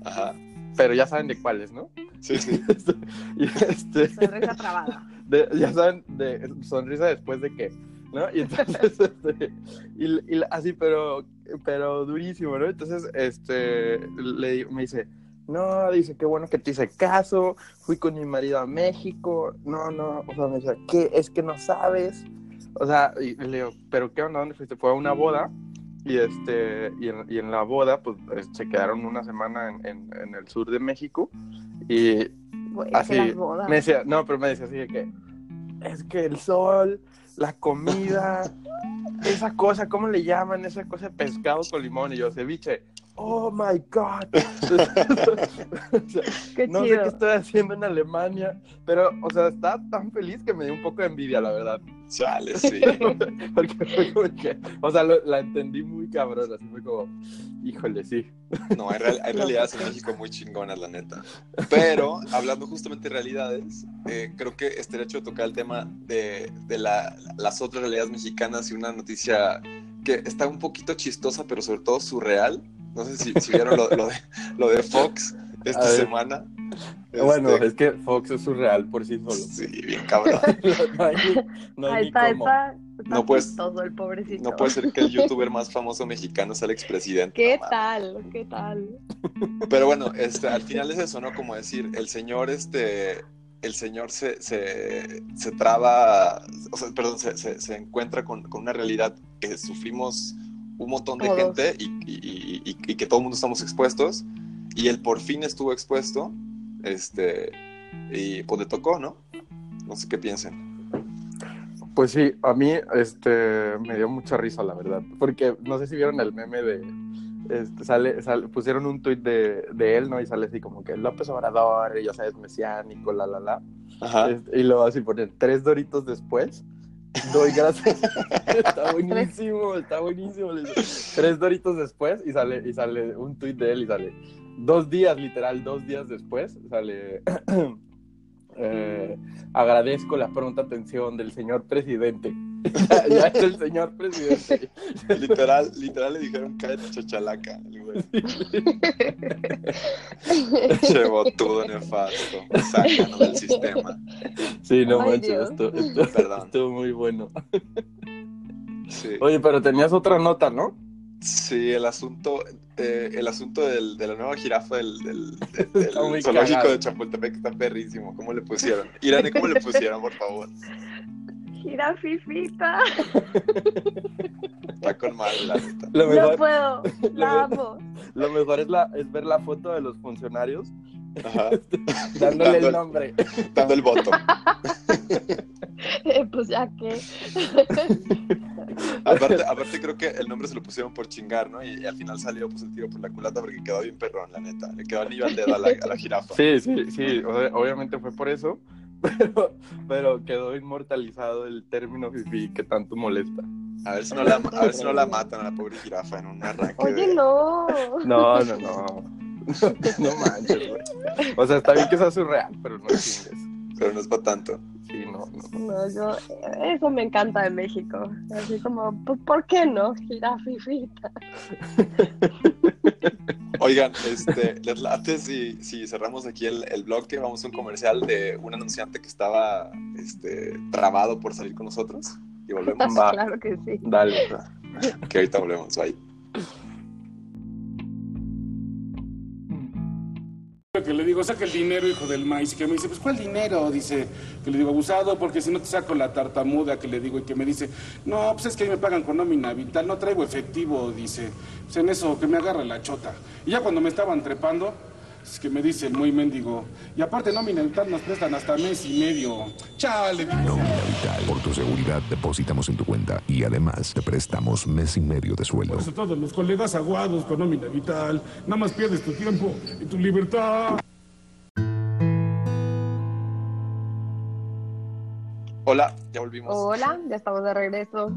Ajá. 0.04 0.34
pero 0.76 0.92
ya 0.92 1.06
saben 1.06 1.28
de 1.28 1.40
cuáles, 1.40 1.70
¿no? 1.70 1.88
Sí, 2.18 2.36
sí. 2.38 2.60
y 3.36 3.44
este, 3.44 4.08
Sonrisa 4.08 4.56
trabada. 4.56 5.06
de- 5.26 5.48
ya 5.54 5.72
saben, 5.72 6.02
de 6.08 6.50
sonrisa 6.62 7.06
después 7.06 7.40
de 7.40 7.54
qué, 7.54 7.70
¿no? 8.12 8.30
Y 8.34 8.40
entonces, 8.40 9.00
este, 9.00 9.52
y, 9.96 10.36
y 10.36 10.42
así, 10.50 10.72
pero, 10.72 11.24
pero 11.64 12.04
durísimo, 12.06 12.58
¿no? 12.58 12.66
Entonces, 12.66 13.10
este, 13.14 13.98
le, 14.16 14.64
me 14.66 14.82
dice, 14.82 15.08
no, 15.48 15.90
dice, 15.90 16.16
qué 16.16 16.26
bueno 16.26 16.48
que 16.48 16.58
te 16.58 16.70
hice 16.70 16.88
caso, 16.88 17.56
fui 17.80 17.96
con 17.96 18.14
mi 18.14 18.24
marido 18.24 18.58
a 18.58 18.66
México, 18.66 19.54
no, 19.64 19.90
no, 19.90 20.24
o 20.26 20.34
sea, 20.34 20.48
me 20.48 20.56
dice, 20.56 20.78
¿qué? 20.88 21.10
Es 21.12 21.30
que 21.30 21.42
no 21.42 21.58
sabes, 21.58 22.24
o 22.74 22.86
sea, 22.86 23.12
y 23.20 23.34
le 23.34 23.58
digo, 23.58 23.70
pero 23.90 24.12
¿qué 24.12 24.22
onda? 24.22 24.40
¿Dónde 24.40 24.54
fuiste? 24.54 24.76
Fue 24.76 24.90
a 24.90 24.94
una 24.94 25.12
boda, 25.12 25.50
y 26.04 26.16
este, 26.16 26.92
y 27.00 27.08
en, 27.08 27.26
y 27.28 27.38
en 27.38 27.50
la 27.50 27.62
boda, 27.62 28.02
pues, 28.02 28.16
eh, 28.36 28.42
se 28.52 28.68
quedaron 28.68 29.04
una 29.04 29.22
semana 29.24 29.68
en, 29.68 29.86
en, 29.86 30.10
en 30.16 30.34
el 30.34 30.48
sur 30.48 30.70
de 30.70 30.78
México, 30.78 31.30
y 31.88 32.28
Güey, 32.72 32.90
Así, 32.94 33.14
me 33.68 33.76
decía, 33.76 34.02
no, 34.06 34.24
pero 34.24 34.38
me 34.38 34.48
decía 34.48 34.66
así 34.66 34.76
de 34.76 34.86
que 34.86 35.08
es 35.82 36.04
que 36.04 36.24
el 36.24 36.36
sol, 36.36 37.00
la 37.40 37.54
comida, 37.54 38.42
esa 39.24 39.56
cosa, 39.56 39.88
¿cómo 39.88 40.08
le 40.08 40.22
llaman? 40.22 40.66
Esa 40.66 40.84
cosa 40.84 41.08
de 41.08 41.14
pescado 41.16 41.62
con 41.70 41.82
limón 41.82 42.12
y 42.12 42.18
yo, 42.18 42.30
ceviche. 42.30 42.82
Oh 43.16 43.50
my 43.50 43.78
God. 43.90 44.26
O 44.34 44.76
sea, 46.08 46.28
Qué 46.56 46.68
no 46.68 46.80
sé 46.84 46.88
chido. 46.90 47.02
qué 47.02 47.08
estoy 47.08 47.30
haciendo 47.30 47.74
en 47.74 47.84
Alemania, 47.84 48.60
pero, 48.86 49.10
o 49.22 49.30
sea, 49.32 49.48
estaba 49.48 49.82
tan 49.90 50.10
feliz 50.12 50.42
que 50.44 50.54
me 50.54 50.64
dio 50.64 50.74
un 50.74 50.82
poco 50.82 51.02
de 51.02 51.08
envidia, 51.08 51.40
la 51.40 51.50
verdad. 51.52 51.80
Chale, 52.08 52.58
sí. 52.58 52.80
Porque 53.54 53.84
fue 53.94 54.12
como 54.12 54.34
que, 54.36 54.58
o 54.80 54.90
sea, 54.90 55.02
lo- 55.04 55.24
la 55.24 55.38
entendí 55.40 55.82
muy 55.82 56.08
cabrón, 56.08 56.50
así 56.52 56.66
fue 56.68 56.82
como, 56.82 57.08
híjole, 57.62 58.02
sí. 58.04 58.26
No, 58.76 58.90
hay, 58.90 58.98
real- 58.98 59.20
hay 59.22 59.32
realidades 59.32 59.74
en 59.74 59.84
México 59.84 60.14
muy 60.16 60.28
chingonas, 60.28 60.78
la 60.78 60.88
neta. 60.88 61.22
Pero, 61.68 62.20
hablando 62.32 62.66
justamente 62.66 63.08
de 63.08 63.14
realidades, 63.14 63.86
eh, 64.08 64.32
creo 64.36 64.56
que 64.56 64.66
estaría 64.68 65.04
hecho 65.04 65.22
tocar 65.22 65.46
el 65.46 65.52
tema 65.52 65.86
de, 66.06 66.50
de 66.66 66.78
la- 66.78 67.14
las 67.36 67.60
otras 67.62 67.82
realidades 67.82 68.10
mexicanas 68.10 68.70
y 68.70 68.74
una 68.74 68.92
noticia 68.92 69.60
que 70.04 70.14
está 70.24 70.48
un 70.48 70.58
poquito 70.58 70.94
chistosa, 70.94 71.44
pero 71.46 71.60
sobre 71.62 71.80
todo 71.80 72.00
surreal. 72.00 72.62
No 72.94 73.04
sé 73.04 73.16
si, 73.16 73.32
si 73.40 73.52
vieron 73.52 73.76
lo, 73.76 73.88
lo 73.90 74.06
de, 74.08 74.14
lo 74.58 74.68
de 74.68 74.82
Fox 74.82 75.34
esta 75.64 75.86
semana. 75.88 76.44
Bueno, 77.12 77.50
Este, 77.50 77.66
es 77.66 77.74
que 77.74 77.90
Fox 77.92 78.30
es 78.30 78.42
surreal 78.42 78.86
por 78.88 79.04
sí 79.04 79.18
solo. 79.18 79.32
Sí, 79.32 79.66
bien 79.66 80.04
cabrón. 80.06 80.40
no 80.98 81.04
hay, 81.04 81.16
no 81.76 81.86
hay 81.88 81.94
Ahí 81.94 82.02
ni 82.02 82.08
está, 82.08 82.30
cómo. 82.32 82.44
está, 82.48 82.72
está 82.98 83.10
No 83.14 83.26
puedes- 83.26 83.46
chistoso 83.46 83.82
el 83.82 83.94
pobrecito. 83.94 84.42
No 84.50 84.56
puede 84.56 84.70
ser 84.70 84.92
que 84.92 85.00
el 85.00 85.10
youtuber 85.10 85.50
más 85.50 85.72
famoso 85.72 86.06
mexicano 86.06 86.54
sea 86.54 86.66
el 86.66 86.72
expresidente. 86.72 87.34
¿Qué 87.34 87.58
no 87.60 87.68
tal? 87.68 88.16
¿Qué 88.32 88.44
tal? 88.44 88.88
Pero 89.68 89.86
bueno, 89.86 90.12
este, 90.14 90.46
al 90.48 90.62
final 90.62 90.90
es 90.92 90.98
eso, 90.98 91.20
¿no? 91.20 91.32
Como 91.34 91.54
decir, 91.56 91.90
el 91.94 92.08
señor, 92.08 92.48
este, 92.50 93.22
el 93.62 93.74
señor 93.74 94.10
se, 94.12 94.40
se, 94.40 95.22
se 95.34 95.50
traba, 95.52 96.42
o 96.70 96.76
sea, 96.76 96.90
perdón, 96.94 97.18
se, 97.18 97.36
se, 97.36 97.60
se 97.60 97.74
encuentra 97.76 98.24
con, 98.24 98.42
con 98.44 98.62
una 98.62 98.72
realidad 98.72 99.16
que 99.40 99.58
sufrimos 99.58 100.34
un 100.80 100.90
montón 100.90 101.18
de 101.18 101.26
Todos. 101.26 101.38
gente 101.56 101.74
y, 101.78 101.84
y- 102.10 102.62
y- 102.64 102.76
y 102.92 102.94
que 102.96 103.06
todo 103.06 103.20
el 103.20 103.24
mundo 103.24 103.34
estamos 103.34 103.60
expuestos. 103.62 104.24
Y 104.74 104.88
él 104.88 105.00
por 105.00 105.20
fin 105.20 105.42
estuvo 105.42 105.72
expuesto, 105.72 106.32
este, 106.84 107.50
y 108.10 108.42
pues 108.44 108.60
le 108.60 108.66
tocó, 108.66 108.98
¿no? 108.98 109.16
No 109.86 109.94
sé 109.96 110.08
qué 110.08 110.16
piensen. 110.16 110.68
Pues 111.94 112.12
sí, 112.12 112.32
a 112.42 112.54
mí 112.54 112.72
este, 112.94 113.74
me 113.86 113.96
dio 113.96 114.08
mucha 114.08 114.36
risa, 114.36 114.62
la 114.62 114.74
verdad. 114.74 115.02
Porque 115.18 115.56
no 115.64 115.78
sé 115.78 115.86
si 115.86 115.96
vieron 115.96 116.18
el 116.20 116.32
meme 116.32 116.62
de. 116.62 116.82
Este, 117.50 117.84
sale, 117.84 118.22
sale- 118.22 118.46
pusieron 118.48 118.86
un 118.86 119.02
tuit 119.02 119.18
de, 119.20 119.66
de 119.72 119.96
él, 119.98 120.08
¿no? 120.08 120.20
Y 120.20 120.26
sale 120.26 120.46
así 120.46 120.60
como 120.60 120.84
que 120.84 120.96
López 120.96 121.28
Obrador, 121.28 121.98
y 121.98 122.04
ya 122.04 122.14
sabes, 122.14 122.36
mesiánico, 122.36 123.12
la, 123.12 123.26
la, 123.26 123.40
la. 123.40 123.62
Ajá. 124.00 124.30
Este, 124.30 124.60
y 124.60 124.62
luego 124.62 124.84
así 124.84 125.00
ponen 125.00 125.32
tres 125.36 125.62
doritos 125.64 126.06
después. 126.06 126.64
Doy 127.32 127.52
gracias. 127.52 128.00
está 128.46 128.92
buenísimo, 128.92 129.74
está 129.74 130.00
buenísimo. 130.00 130.52
Tres 131.14 131.38
doritos 131.38 131.76
después 131.76 132.22
y 132.26 132.32
sale, 132.32 132.62
y 132.66 132.72
sale 132.72 133.16
un 133.16 133.38
tuit 133.38 133.56
de 133.56 133.72
él 133.72 133.82
y 133.82 133.86
sale 133.86 134.12
dos 134.58 134.90
días, 134.90 135.16
literal, 135.16 135.64
dos 135.64 135.86
días 135.86 136.08
después, 136.08 136.58
sale. 136.68 137.22
eh, 138.56 139.16
agradezco 139.52 140.16
la 140.16 140.28
pronta 140.28 140.62
atención 140.62 141.16
del 141.16 141.32
señor 141.32 141.64
presidente. 141.64 142.32
ya, 142.90 143.08
ya 143.08 143.26
es 143.28 143.42
el 143.42 143.58
señor 143.58 143.92
presidente. 143.96 144.70
Literal, 145.18 145.70
literal 145.76 146.12
le 146.14 146.18
dijeron 146.20 146.56
cállate 146.58 146.90
chachalaca. 146.90 147.58
el 147.70 147.82
güey. 147.82 148.04
Che 150.80 151.04
botudo 151.06 151.64
nefasto, 151.66 152.44
sácanos 152.70 153.18
del 153.18 153.36
sistema. 153.36 153.98
Sí, 154.62 154.84
no 154.86 155.00
Ay, 155.02 155.10
manches, 155.10 155.50
esto, 155.50 155.72
esto- 155.74 156.08
Perdón. 156.12 156.42
estuvo 156.46 156.70
muy 156.70 156.92
bueno. 156.92 157.28
Sí. 158.88 159.10
Oye, 159.20 159.40
pero 159.40 159.62
tenías 159.62 159.92
otra 159.92 160.18
nota, 160.18 160.50
¿no? 160.50 160.76
Sí, 161.20 161.70
el 161.72 161.84
asunto, 161.84 162.42
eh, 162.76 163.10
el 163.14 163.28
asunto 163.28 163.66
del- 163.66 163.96
de 163.98 164.06
la 164.08 164.14
nueva 164.14 164.36
jirafa 164.36 164.76
del, 164.78 164.98
del- 164.98 165.38
del- 165.38 165.72
del 165.74 165.92
zoológico 166.22 166.32
cagado. 166.32 166.70
de 166.72 166.78
Chapultepec 166.78 167.34
está 167.36 167.50
perrísimo. 167.52 168.14
¿Cómo 168.16 168.32
le 168.32 168.42
pusieron? 168.42 168.88
Irene, 169.02 169.30
¿cómo 169.30 169.46
le 169.48 169.60
pusieron, 169.60 170.00
por 170.00 170.12
favor? 170.14 170.48
Jirafifita. 171.70 172.78
Está 174.74 174.96
con 174.98 175.16
madre, 175.16 175.44
la 175.46 175.54
neta. 175.56 175.88
Lo 175.92 176.06
No 176.06 176.10
mejor, 176.14 176.36
puedo. 176.36 176.82
La 177.14 177.44
amo. 177.44 177.78
lo 178.14 178.30
mejor 178.30 178.60
es, 178.60 178.68
la, 178.68 178.90
es 178.96 179.10
ver 179.12 179.24
la 179.24 179.38
foto 179.38 179.72
de 179.72 179.80
los 179.80 179.96
funcionarios 179.98 180.68
Ajá. 181.24 181.50
dándole 182.18 182.52
Dando- 182.52 182.66
el 182.68 182.72
nombre. 182.72 183.14
Dando 183.54 183.74
el 183.74 183.82
voto. 183.82 184.10
Eh, 186.04 186.26
pues 186.32 186.48
ya 186.48 186.68
que. 186.78 186.98
Aparte, 189.04 189.42
aparte 189.44 189.80
creo 189.80 189.96
que 189.96 190.08
el 190.08 190.28
nombre 190.28 190.48
se 190.48 190.54
lo 190.54 190.62
pusieron 190.62 190.92
por 190.94 191.08
chingar, 191.08 191.50
¿no? 191.50 191.62
Y, 191.62 191.80
y 191.82 191.86
al 191.86 191.96
final 191.96 192.18
salió 192.18 192.48
pues 192.48 192.62
el 192.62 192.72
tiro 192.72 192.88
por 192.88 193.00
la 193.00 193.08
culata 193.10 193.40
porque 193.40 193.62
quedó 193.64 193.80
bien 193.82 193.96
perrón, 193.98 194.30
la 194.32 194.40
neta. 194.40 194.72
Le 194.72 194.84
quedó 194.84 195.02
anillo 195.02 195.26
al 195.26 195.36
dedo 195.36 195.54
a 195.54 195.58
la, 195.58 195.68
a 195.82 195.86
la 195.86 195.96
jirafa. 195.96 196.34
Sí, 196.34 196.60
sí, 196.60 196.90
sí, 196.90 197.18
o 197.18 197.38
sea, 197.38 197.50
obviamente 197.54 197.98
fue 197.98 198.12
por 198.12 198.28
eso, 198.28 198.58
pero, 199.18 199.54
pero 199.88 200.24
quedó 200.24 200.56
inmortalizado 200.56 201.46
el 201.46 201.64
término 201.64 202.10
fifi 202.10 202.50
que 202.50 202.62
tanto 202.64 202.96
molesta. 202.96 203.42
A 203.86 203.94
ver 203.94 204.04
si 204.04 204.14
no 204.14 204.24
la, 204.24 204.36
a 204.36 204.64
ver 204.64 204.74
si 204.74 204.84
no 204.84 204.92
la 204.92 205.06
matan 205.06 205.40
a 205.40 205.44
la 205.44 205.52
pobre 205.52 205.76
jirafa 205.78 206.18
en 206.18 206.26
un 206.26 206.42
arranque 206.42 206.74
Oye, 206.78 207.08
de... 207.08 207.14
no. 207.14 207.66
No, 208.04 208.40
no, 208.40 208.56
no. 208.58 209.20
No 209.98 210.16
manches, 210.16 210.68
güey. 210.68 211.34
O 211.36 211.46
sea, 211.46 211.56
está 211.56 211.72
bien 211.72 211.88
que 211.88 211.96
sea 211.96 212.10
surreal, 212.10 212.52
pero 212.62 212.78
no 212.78 212.86
chingues. 212.88 213.30
Pero 213.78 213.94
no 213.94 214.00
es 214.00 214.08
para 214.08 214.22
tanto. 214.22 214.60
No, 215.10 215.26
no. 215.26 215.58
No, 215.58 215.94
yo, 215.94 216.16
eso 216.64 216.90
me 216.90 217.02
encanta 217.02 217.42
de 217.42 217.50
México. 217.50 218.10
Así 218.34 218.58
como, 218.60 218.92
pues, 219.04 219.18
¿por 219.26 219.44
qué 219.46 219.66
no? 219.66 219.94
Jirafifita. 219.94 221.10
Oigan, 223.60 223.92
este, 224.10 224.58
les 224.60 224.80
late 224.80 225.18
si, 225.18 225.62
si 225.62 225.86
cerramos 225.86 226.26
aquí 226.26 226.46
el, 226.46 226.64
el 226.70 226.82
bloque, 226.84 227.18
vamos 227.18 227.44
a 227.44 227.48
un 227.48 227.52
comercial 227.52 228.00
de 228.00 228.38
un 228.42 228.54
anunciante 228.54 229.00
que 229.00 229.08
estaba 229.08 229.70
este, 229.98 230.58
trabado 230.70 231.20
por 231.20 231.34
salir 231.34 231.54
con 231.54 231.66
nosotros 231.66 232.18
y 232.48 232.52
volvemos. 232.52 232.96
Va. 232.98 233.10
Claro 233.20 233.38
que 233.38 233.56
sí. 233.64 233.78
Dale. 233.82 234.14
Que 235.08 235.18
ahorita 235.18 235.38
volvemos, 235.38 235.76
bye. 235.76 236.09
Que 240.72 240.94
le 240.94 241.04
digo, 241.04 241.24
saca 241.24 241.46
el 241.46 241.50
dinero, 241.50 241.88
hijo 241.88 242.06
del 242.06 242.24
maíz. 242.24 242.52
Y 242.52 242.56
que 242.56 242.64
me 242.64 242.74
dice, 242.74 242.86
pues, 242.86 243.00
¿cuál 243.00 243.16
dinero? 243.16 243.72
Dice, 243.72 244.06
que 244.44 244.52
le 244.52 244.58
digo, 244.58 244.70
abusado, 244.70 245.18
porque 245.18 245.42
si 245.42 245.50
no 245.50 245.58
te 245.58 245.66
saco 245.66 245.96
la 245.96 246.12
tartamuda, 246.12 246.78
que 246.78 246.86
le 246.86 247.00
digo, 247.00 247.18
y 247.18 247.22
que 247.22 247.34
me 247.34 247.44
dice, 247.44 247.68
no, 248.04 248.30
pues 248.34 248.46
es 248.46 248.56
que 248.56 248.62
ahí 248.62 248.70
me 248.70 248.76
pagan 248.76 249.02
con 249.02 249.16
nómina 249.16 249.52
vital, 249.52 249.88
no 249.88 249.98
traigo 249.98 250.22
efectivo, 250.22 250.92
dice. 250.92 251.30
Pues 251.64 251.76
en 251.76 251.88
eso, 251.88 252.20
que 252.20 252.28
me 252.28 252.36
agarra 252.36 252.62
la 252.62 252.80
chota. 252.82 253.12
Y 253.44 253.50
ya 253.50 253.58
cuando 253.62 253.80
me 253.80 253.88
estaban 253.88 254.22
trepando, 254.22 254.72
es 255.22 255.38
que 255.38 255.50
me 255.50 255.62
dice 255.62 255.86
el 255.86 255.94
muy 255.94 256.12
mendigo, 256.12 256.64
y 256.96 257.02
aparte 257.02 257.32
nómina 257.32 257.62
vital 257.62 257.90
nos 257.90 258.00
prestan 258.02 258.34
hasta 258.34 258.56
mes 258.56 258.84
y 258.86 259.00
medio. 259.00 259.46
Chale. 259.76 260.24
Nómina 260.26 260.80
Vital. 260.86 261.22
Por 261.26 261.38
tu 261.40 261.52
seguridad 261.52 262.02
depositamos 262.08 262.68
en 262.68 262.76
tu 262.76 262.84
cuenta 262.84 263.22
y 263.28 263.44
además 263.44 263.92
te 263.94 264.02
prestamos 264.02 264.66
mes 264.66 264.96
y 264.96 265.00
medio 265.00 265.34
de 265.34 265.44
sueldo. 265.44 265.74
Por 265.74 265.82
eso 265.82 265.92
todos 265.92 266.18
los 266.18 266.32
colegas 266.32 266.74
aguados 266.74 267.24
con 267.24 267.38
nómina 267.38 267.68
vital, 267.68 268.22
nada 268.46 268.56
más 268.56 268.72
pierdes 268.72 269.02
tu 269.02 269.12
tiempo 269.12 269.54
y 269.80 269.84
tu 269.84 269.98
libertad. 269.98 270.78
Hola, 275.64 275.94
ya 276.12 276.20
volvimos. 276.20 276.52
Hola, 276.52 276.98
ya 277.08 277.16
estamos 277.16 277.44
de 277.44 277.54
regreso. 277.54 278.10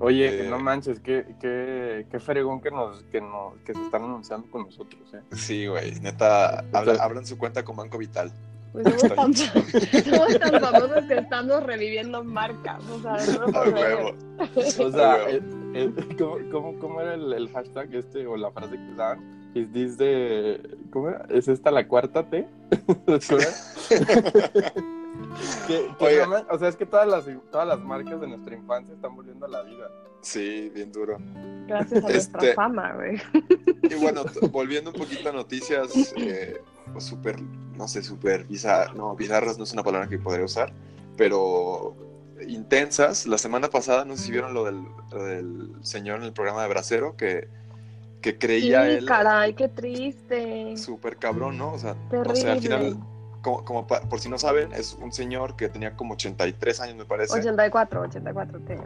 Oye, 0.00 0.44
Eh. 0.46 0.48
no 0.48 0.58
manches, 0.58 1.00
qué, 1.00 1.26
qué, 1.40 2.06
qué 2.10 2.20
fregón 2.20 2.60
que 2.60 2.70
nos, 2.70 3.02
que 3.04 3.20
nos, 3.20 3.56
que 3.64 3.74
se 3.74 3.82
están 3.82 4.04
anunciando 4.04 4.48
con 4.50 4.64
nosotros, 4.66 5.02
eh. 5.14 5.20
Sí, 5.32 5.66
güey, 5.66 5.98
neta, 6.00 6.64
abran 6.72 7.26
su 7.26 7.36
cuenta 7.36 7.64
con 7.64 7.76
Banco 7.76 7.98
Vital. 7.98 8.32
Pues 8.72 8.84
somos, 9.00 9.16
tan, 9.16 9.34
somos 9.34 10.38
tan 10.38 10.60
famosos 10.60 11.04
que 11.08 11.14
estamos 11.14 11.62
reviviendo 11.62 12.22
marcas. 12.22 12.82
O 12.90 13.00
sea, 13.00 13.16
no 13.38 13.46
creer. 13.72 14.14
O 14.78 14.90
sea, 14.92 15.30
eh, 15.30 15.42
eh, 15.74 15.90
¿cómo, 16.18 16.36
cómo, 16.52 16.78
cómo 16.78 17.00
era 17.00 17.14
el, 17.14 17.32
el 17.32 17.48
hashtag 17.50 17.94
este 17.94 18.26
o 18.26 18.36
la 18.36 18.50
frase 18.50 18.76
que 18.76 18.92
usaban? 18.92 19.50
Is 19.54 19.72
this 19.72 19.96
de. 19.96 20.76
¿Cómo 20.90 21.08
era? 21.08 21.24
¿Es 21.30 21.48
esta 21.48 21.70
la 21.70 21.88
cuarta 21.88 22.28
T? 22.28 22.46
Que- 25.66 25.88
que 25.98 26.22
o 26.50 26.58
sea, 26.58 26.68
es 26.68 26.76
que 26.76 26.86
todas 26.86 27.06
las, 27.08 27.24
todas 27.50 27.66
las 27.66 27.80
marcas 27.80 28.20
de 28.20 28.26
nuestra 28.28 28.54
infancia 28.54 28.94
están 28.94 29.14
volviendo 29.14 29.46
a 29.46 29.48
la 29.48 29.62
vida. 29.62 29.90
Sí, 30.20 30.70
bien 30.74 30.90
duro. 30.90 31.18
Gracias 31.66 32.04
a 32.04 32.08
nuestra 32.08 32.40
Este- 32.40 32.54
fama, 32.54 32.92
güey. 32.94 33.20
Y 33.82 33.94
bueno, 33.94 34.24
volviendo 34.50 34.90
un 34.90 34.96
poquito 34.96 35.28
a 35.28 35.32
noticias 35.32 36.12
eh, 36.16 36.60
pues, 36.92 37.04
súper, 37.04 37.40
no 37.40 37.86
sé, 37.86 38.02
súper 38.02 38.44
bizarras, 38.44 38.94
no, 38.96 39.14
bizarras 39.14 39.58
no 39.58 39.64
es 39.64 39.72
una 39.72 39.82
palabra 39.84 40.08
que 40.08 40.18
podría 40.18 40.44
usar, 40.44 40.72
pero 41.16 41.94
intensas. 42.48 43.26
La 43.26 43.38
semana 43.38 43.68
pasada, 43.68 44.04
no 44.04 44.16
sé 44.16 44.24
si 44.24 44.32
vieron 44.32 44.54
lo 44.54 44.64
del, 44.64 44.82
lo 45.10 45.24
del 45.24 45.72
señor 45.82 46.18
en 46.18 46.24
el 46.24 46.32
programa 46.32 46.62
de 46.62 46.68
Bracero, 46.68 47.16
que, 47.16 47.48
que 48.20 48.30
Sí, 48.32 48.36
creía 48.38 48.88
él 48.88 49.06
caray, 49.06 49.54
qué 49.54 49.68
triste. 49.68 50.76
súper 50.76 51.16
cabrón, 51.16 51.58
¿no? 51.58 51.72
O 51.72 51.78
sea, 51.78 51.94
no 51.94 52.08
Terrible. 52.10 52.36
sé, 52.40 52.50
al 52.50 52.60
final, 52.60 52.98
como, 53.42 53.64
como 53.64 53.86
pa- 53.86 54.00
por 54.02 54.20
si 54.20 54.28
no 54.28 54.38
saben, 54.38 54.72
es 54.72 54.94
un 55.00 55.12
señor 55.12 55.56
que 55.56 55.68
tenía 55.68 55.96
como 55.96 56.14
83 56.14 56.80
años, 56.80 56.96
me 56.96 57.04
parece. 57.04 57.32
84, 57.38 58.00
84 58.02 58.60
tenía. 58.60 58.84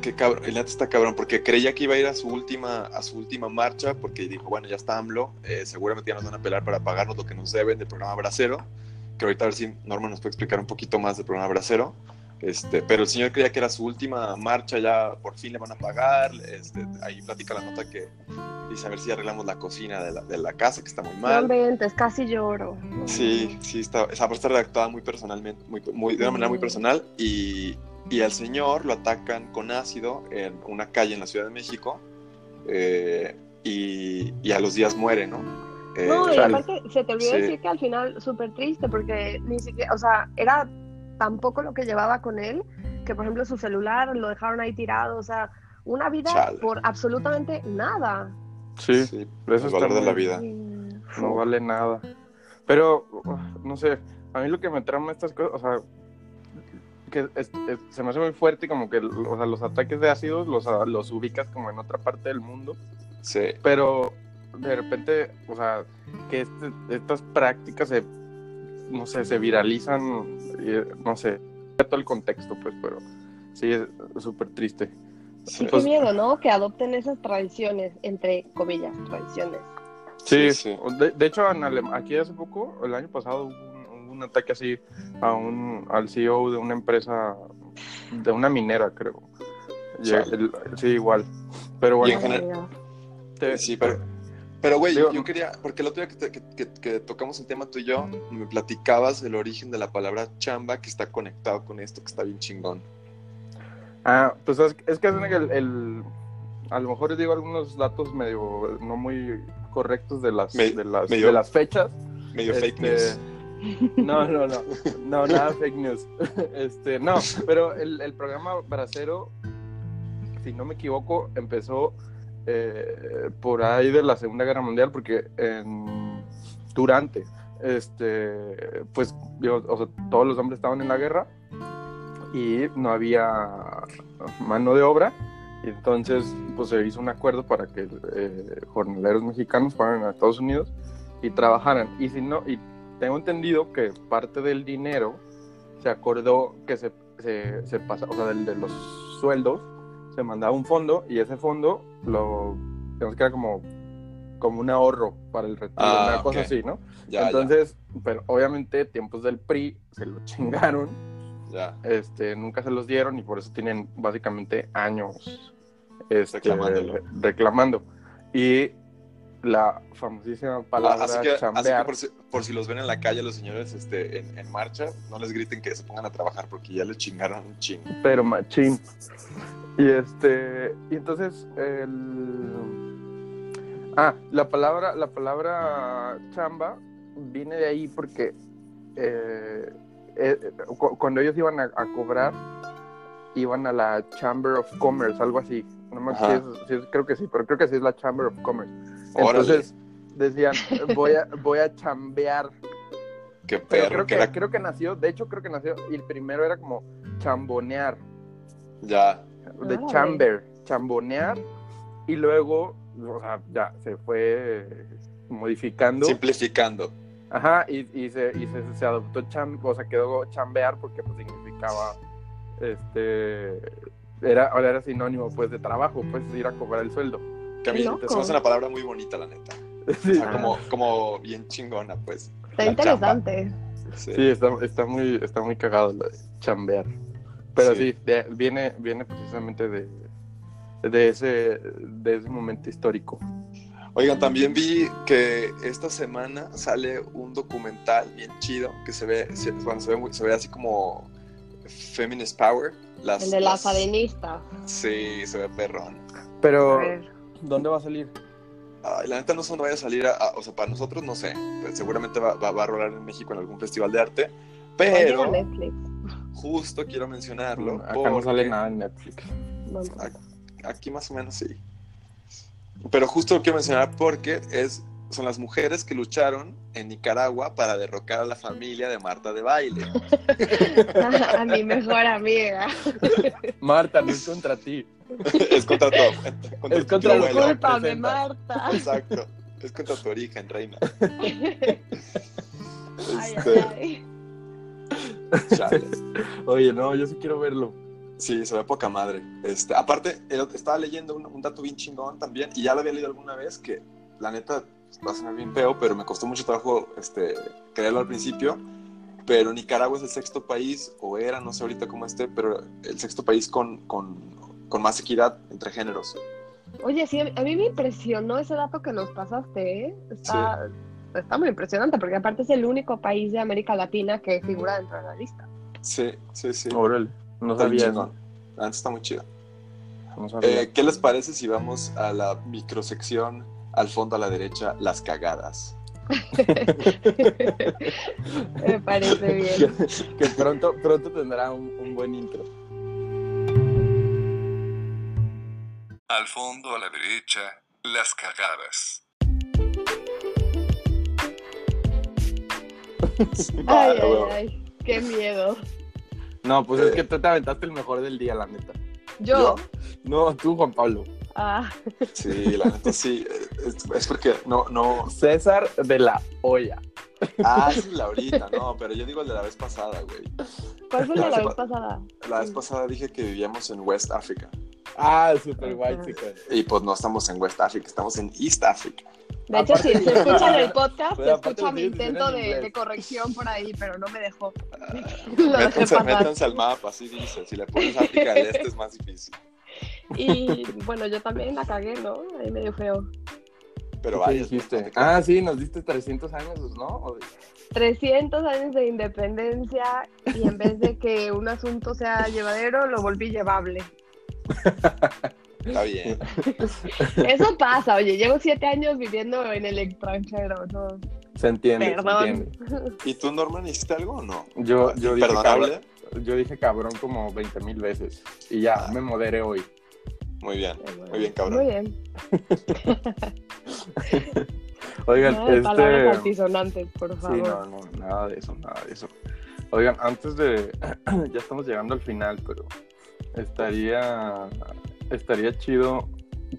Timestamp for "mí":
54.40-54.48, 227.72-227.78, 317.42-317.56